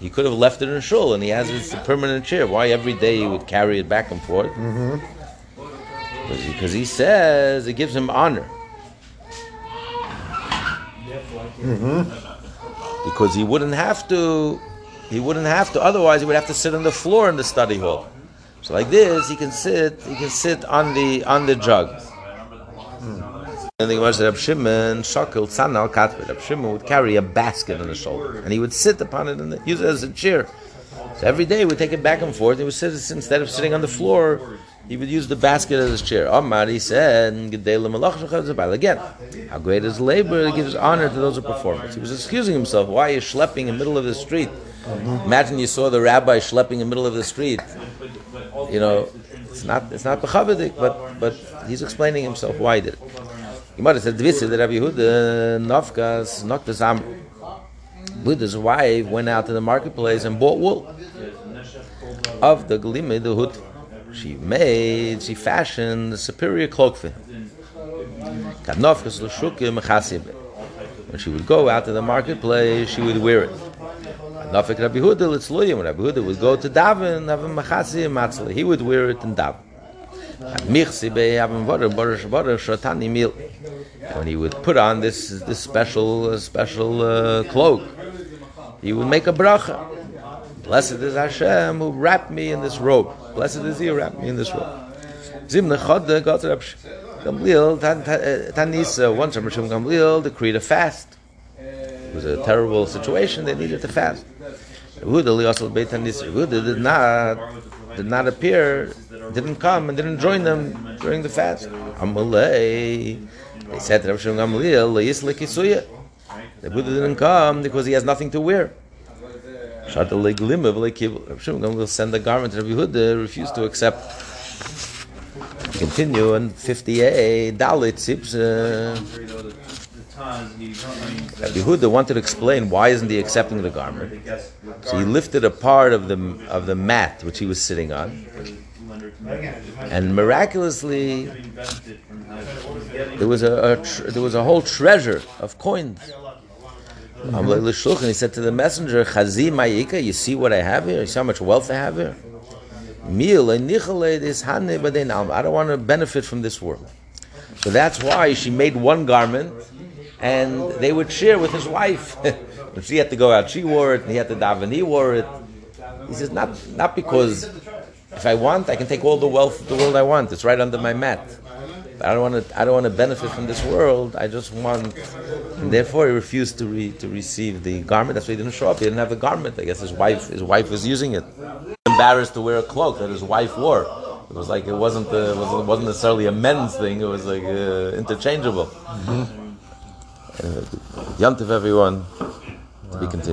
He 0.00 0.10
could 0.10 0.24
have 0.24 0.34
left 0.34 0.62
it 0.62 0.68
in 0.68 0.80
shul, 0.80 1.14
and 1.14 1.22
he 1.22 1.28
has 1.30 1.48
his 1.48 1.74
permanent 1.84 2.24
chair. 2.24 2.46
Why 2.46 2.68
every 2.68 2.94
day 2.94 3.18
he 3.18 3.26
would 3.26 3.46
carry 3.46 3.78
it 3.78 3.88
back 3.88 4.10
and 4.10 4.20
forth? 4.22 4.50
Because 6.28 6.72
he 6.72 6.84
says 6.84 7.66
it 7.66 7.74
gives 7.74 7.94
him 7.94 8.08
honor. 8.10 8.48
Because 13.04 13.34
he 13.34 13.44
wouldn't 13.44 13.74
have 13.74 14.06
to, 14.08 14.60
he 15.08 15.20
wouldn't 15.20 15.46
have 15.46 15.72
to. 15.72 15.82
Otherwise, 15.82 16.20
he 16.20 16.26
would 16.26 16.36
have 16.36 16.46
to 16.46 16.54
sit 16.54 16.74
on 16.74 16.82
the 16.82 16.92
floor 16.92 17.28
in 17.28 17.36
the 17.36 17.44
study 17.44 17.78
hall. 17.78 18.08
So 18.62 18.74
like 18.74 18.90
this, 18.90 19.28
he 19.28 19.36
can 19.36 19.50
sit. 19.52 20.00
He 20.02 20.14
can 20.16 20.30
sit 20.30 20.64
on 20.66 20.94
the 20.94 21.24
on 21.24 21.46
the 21.46 21.56
jug. 21.56 22.00
And 23.80 23.90
the 23.90 23.94
Gemara 23.94 24.12
said, 24.12 24.24
Reb 24.26 24.36
Shimon, 24.36 24.98
Shakel, 24.98 25.48
Tzanal, 25.48 25.88
Katvet. 25.90 26.28
Reb 26.28 26.42
Shimon 26.42 26.72
would 26.72 26.84
carry 26.84 27.16
a 27.16 27.22
basket 27.22 27.80
on 27.80 27.88
his 27.88 27.96
shoulder, 27.96 28.38
and 28.40 28.52
he 28.52 28.58
would 28.58 28.74
sit 28.74 29.00
upon 29.00 29.26
it 29.26 29.40
and 29.40 29.58
use 29.66 29.80
it 29.80 29.86
as 29.86 30.02
a 30.02 30.10
chair. 30.10 30.46
So 31.16 31.26
every 31.26 31.46
day, 31.46 31.64
we 31.64 31.74
take 31.76 31.94
it 31.94 32.02
back 32.02 32.20
and 32.20 32.36
forth. 32.36 32.58
He 32.58 32.64
would 32.64 32.74
sit 32.74 32.92
instead 32.92 33.40
of 33.40 33.48
sitting 33.48 33.72
on 33.72 33.80
the 33.80 33.88
floor. 33.88 34.58
He 34.86 34.98
would 34.98 35.08
use 35.08 35.28
the 35.28 35.36
basket 35.36 35.78
as 35.78 35.92
his 35.92 36.02
chair. 36.02 36.26
Amar, 36.26 36.66
he 36.66 36.78
said. 36.78 37.32
Again, 37.54 38.98
how 39.48 39.58
great 39.58 39.84
is 39.86 39.98
labor? 39.98 40.48
It 40.48 40.56
gives 40.56 40.74
honor 40.74 41.08
to 41.08 41.14
those 41.14 41.36
who 41.36 41.42
perform 41.42 41.80
it. 41.80 41.94
He 41.94 42.00
was 42.00 42.12
excusing 42.12 42.52
himself. 42.52 42.86
Why 42.86 43.08
are 43.08 43.14
you 43.14 43.20
schlepping 43.20 43.60
in 43.60 43.66
the 43.68 43.72
middle 43.72 43.96
of 43.96 44.04
the 44.04 44.14
street? 44.14 44.50
Imagine 45.24 45.58
you 45.58 45.66
saw 45.66 45.88
the 45.88 46.02
rabbi 46.02 46.36
schlepping 46.38 46.72
in 46.72 46.80
the 46.80 46.84
middle 46.84 47.06
of 47.06 47.14
the 47.14 47.24
street. 47.24 47.62
You 48.70 48.80
know, 48.80 49.08
it's 49.48 49.64
not 49.64 49.90
it's 49.90 50.04
not 50.04 50.20
but 50.20 51.18
but 51.18 51.32
he's 51.66 51.80
explaining 51.80 52.24
himself 52.24 52.58
why 52.58 52.76
he 52.76 52.82
did 52.82 52.94
it. 52.94 53.39
Gemara 53.80 53.98
said, 53.98 54.18
"Dvisa 54.18 54.46
the 54.46 54.58
Rabbi 54.58 54.74
Yehuda 54.74 55.58
nafkas 55.64 56.44
noktas 56.44 56.82
am." 56.82 57.02
Buddha's 58.22 58.54
wife 58.54 59.06
went 59.06 59.26
out 59.26 59.46
to 59.46 59.54
the 59.54 59.60
marketplace 59.62 60.26
and 60.26 60.38
bought 60.38 60.58
wool 60.58 60.86
of 62.42 62.68
the 62.68 62.78
Galime, 62.78 63.22
the 63.22 63.34
hood. 63.34 63.56
She 64.12 64.34
made, 64.34 65.22
she 65.22 65.34
fashioned 65.34 66.12
a 66.12 66.18
superior 66.18 66.68
cloak 66.68 66.94
for 66.98 67.08
him. 67.08 67.50
When 71.08 71.18
she 71.18 71.30
would 71.30 71.46
go 71.46 71.70
out 71.70 71.86
to 71.86 71.92
the 71.92 72.02
marketplace, 72.02 72.90
she 72.90 73.00
would 73.00 73.16
wear 73.16 73.44
it. 73.44 73.50
Kadnofik 73.50 74.78
Rabbi 74.78 74.98
Huda 74.98 75.84
Rabbi 75.84 76.02
Huda 76.02 76.22
would 76.22 76.38
go 76.38 76.54
to 76.56 76.68
daven. 76.68 78.52
He 78.52 78.62
would 78.62 78.82
wear 78.82 79.08
it 79.08 79.24
in 79.24 79.34
daven. 79.34 79.69
When 80.40 80.74
he 84.26 84.36
would 84.36 84.52
put 84.62 84.76
on 84.78 85.00
this 85.00 85.28
this 85.28 85.58
special 85.58 86.30
uh, 86.30 86.38
special 86.38 87.02
uh, 87.02 87.42
cloak, 87.44 87.82
he 88.80 88.94
would 88.94 89.08
make 89.08 89.26
a 89.26 89.34
bracha. 89.34 89.86
Blessed 90.64 90.92
is 90.92 91.14
Hashem 91.14 91.78
who 91.78 91.90
wrapped 91.90 92.30
me 92.30 92.52
in 92.52 92.62
this 92.62 92.78
robe. 92.78 93.14
Blessed 93.34 93.64
is 93.64 93.78
He 93.78 93.88
who 93.88 93.96
wrapped 93.96 94.18
me 94.18 94.28
in 94.28 94.36
this 94.36 94.50
robe. 94.54 94.94
Zim 95.50 95.68
nechad 95.68 96.24
got 96.24 96.42
uh, 96.42 96.56
Tanisa 98.52 99.14
once 99.14 99.36
Reb 99.36 99.44
Gamliel 99.44 100.22
decreed 100.22 100.56
a 100.56 100.60
fast. 100.60 101.18
It 101.58 102.14
was 102.14 102.24
a 102.24 102.42
terrible 102.44 102.86
situation; 102.86 103.44
they 103.44 103.54
needed 103.54 103.82
to 103.82 103.88
fast. 103.88 104.24
Yehuda 105.00 106.64
did 106.64 106.80
not 106.80 107.36
did 107.96 108.06
not 108.06 108.26
appear, 108.26 108.94
didn't 109.34 109.56
come, 109.56 109.88
and 109.88 109.96
didn't 109.96 110.18
join 110.18 110.44
them 110.44 110.96
during 111.00 111.22
the 111.22 111.28
fast. 111.28 111.68
Amalei. 111.98 113.26
They 113.70 113.78
said 113.78 114.02
to 114.02 114.08
Reb 114.08 114.18
Shimon 114.18 114.50
Gamliel. 114.50 115.86
The 116.60 116.70
Buddha 116.70 116.90
didn't 116.90 117.16
come 117.16 117.62
because 117.62 117.86
he 117.86 117.92
has 117.92 118.04
nothing 118.04 118.30
to 118.32 118.40
wear. 118.40 118.72
Reb 119.94 120.08
Shimon 120.08 120.34
Gamliel 120.36 121.88
send 121.88 122.12
the 122.12 122.18
garment 122.18 122.52
to 122.54 122.62
Rabbi 122.62 122.74
Yehuda, 122.74 123.20
refused 123.20 123.54
to 123.54 123.64
accept. 123.64 123.98
Continue 125.78 126.34
on 126.34 126.50
58, 126.50 127.56
Dalit 127.56 127.98
Sips. 127.98 128.32
The 128.32 129.00
Taz, 130.14 130.58
he, 130.58 130.66
I 130.66 131.10
mean, 131.10 131.22
Rabbi 131.40 131.58
Yehuda 131.60 131.90
wanted 131.90 132.14
to 132.14 132.20
explain 132.20 132.68
why 132.68 132.88
isn't 132.88 133.08
he 133.08 133.18
accepting 133.18 133.62
the 133.62 133.70
garment. 133.70 134.20
So 134.82 134.98
he 134.98 135.04
lifted 135.04 135.44
a 135.44 135.50
part 135.50 135.92
of 135.92 136.08
the 136.08 136.18
of 136.48 136.66
the 136.66 136.74
mat 136.74 137.22
which 137.24 137.38
he 137.38 137.46
was 137.46 137.62
sitting 137.62 137.92
on, 137.92 138.26
and 138.90 140.14
miraculously 140.16 141.24
Getting 141.24 141.50
benefit 141.50 142.00
from 142.06 142.24
having, 142.24 142.88
getting 142.92 143.18
there 143.18 143.28
was 143.28 143.42
a, 143.42 143.72
a 143.72 143.84
tr- 143.84 144.10
there 144.10 144.22
was 144.22 144.34
a 144.34 144.42
whole 144.42 144.62
treasure 144.62 145.22
of 145.38 145.58
coins. 145.58 146.00
Amalei 147.22 147.62
l'shulchan, 147.62 148.06
He 148.06 148.12
said 148.14 148.32
to 148.34 148.40
the 148.40 148.52
messenger, 148.52 149.04
"Chazi 149.04 149.50
ma'ika, 149.50 150.02
you 150.02 150.12
see 150.12 150.34
what 150.34 150.52
I 150.52 150.62
have 150.62 150.86
here? 150.86 151.00
You 151.00 151.06
see 151.06 151.18
how 151.18 151.24
much 151.24 151.40
wealth 151.40 151.70
I 151.70 151.74
have 151.74 151.96
here? 151.96 152.16
Meal 153.06 153.46
nichale 153.46 154.20
this 154.20 154.42
hane 154.42 154.78
b'dein. 154.80 155.10
I 155.30 155.42
don't 155.42 155.52
want 155.52 155.68
to 155.68 155.76
benefit 155.76 156.24
from 156.24 156.42
this 156.42 156.60
world." 156.60 156.88
So 157.62 157.70
that's 157.70 158.02
why 158.02 158.32
she 158.34 158.50
made 158.50 158.74
one 158.74 159.04
garment, 159.04 159.52
and 160.18 160.70
they 160.80 160.92
would 160.92 161.12
share 161.12 161.38
with 161.38 161.52
his 161.52 161.68
wife. 161.68 162.16
when 162.72 162.82
she 162.82 162.96
had 162.96 163.10
to 163.10 163.16
go 163.16 163.32
out, 163.32 163.50
she 163.50 163.64
wore 163.64 163.94
it, 163.94 164.02
and 164.02 164.10
he 164.10 164.16
had 164.16 164.28
to 164.28 164.36
daven, 164.36 164.72
he 164.72 164.82
wore 164.82 165.14
it. 165.14 165.26
He 166.08 166.14
says, 166.14 166.30
not 166.30 166.56
not 166.70 166.96
because 166.96 167.44
if 168.12 168.26
I 168.26 168.34
want, 168.34 168.68
I 168.68 168.76
can 168.76 168.86
take 168.86 169.04
all 169.04 169.16
the 169.16 169.28
wealth 169.28 169.60
of 169.60 169.68
the 169.68 169.76
world 169.76 169.96
I 169.96 170.02
want. 170.02 170.32
It's 170.32 170.44
right 170.44 170.60
under 170.60 170.78
my 170.78 170.92
mat. 170.92 171.24
But 171.98 172.08
I 172.08 172.14
don't 172.14 172.32
want 172.32 172.48
to. 172.48 172.60
I 172.60 172.64
don't 172.64 172.74
want 172.74 172.84
to 172.84 172.90
benefit 172.90 173.30
from 173.30 173.46
this 173.46 173.62
world. 173.64 174.16
I 174.16 174.26
just 174.26 174.52
want, 174.52 174.94
and 175.58 175.70
therefore 175.70 176.06
he 176.06 176.12
refused 176.12 176.58
to 176.58 176.66
re, 176.66 176.92
to 176.92 177.08
receive 177.08 177.62
the 177.62 177.82
garment. 177.82 178.14
That's 178.14 178.26
why 178.26 178.34
he 178.34 178.38
didn't 178.38 178.54
show 178.54 178.70
up. 178.70 178.78
He 178.78 178.86
didn't 178.86 178.98
have 178.98 179.12
a 179.12 179.16
garment. 179.16 179.58
I 179.58 179.64
guess 179.64 179.80
his 179.80 179.92
wife 179.92 180.28
his 180.28 180.42
wife 180.42 180.70
was 180.70 180.86
using 180.86 181.12
it. 181.12 181.24
Embarrassed 181.86 182.34
to 182.34 182.40
wear 182.40 182.58
a 182.58 182.62
cloak 182.62 182.98
that 183.00 183.10
his 183.10 183.22
wife 183.22 183.56
wore. 183.58 183.82
It 184.30 184.34
was 184.34 184.48
like 184.48 184.66
it 184.66 184.74
wasn't 184.74 185.08
a, 185.12 185.32
it 185.32 185.66
wasn't, 185.66 185.88
necessarily 185.88 186.26
a 186.26 186.32
men's 186.32 186.76
thing. 186.76 187.00
It 187.00 187.04
was 187.16 187.26
like 187.26 187.42
uh, 187.44 187.98
interchangeable. 187.98 188.70
Uh, 190.42 190.62
Yantiv 191.18 191.50
everyone. 191.50 192.06
To 192.92 192.98
be 192.98 193.06
continued. 193.08 193.28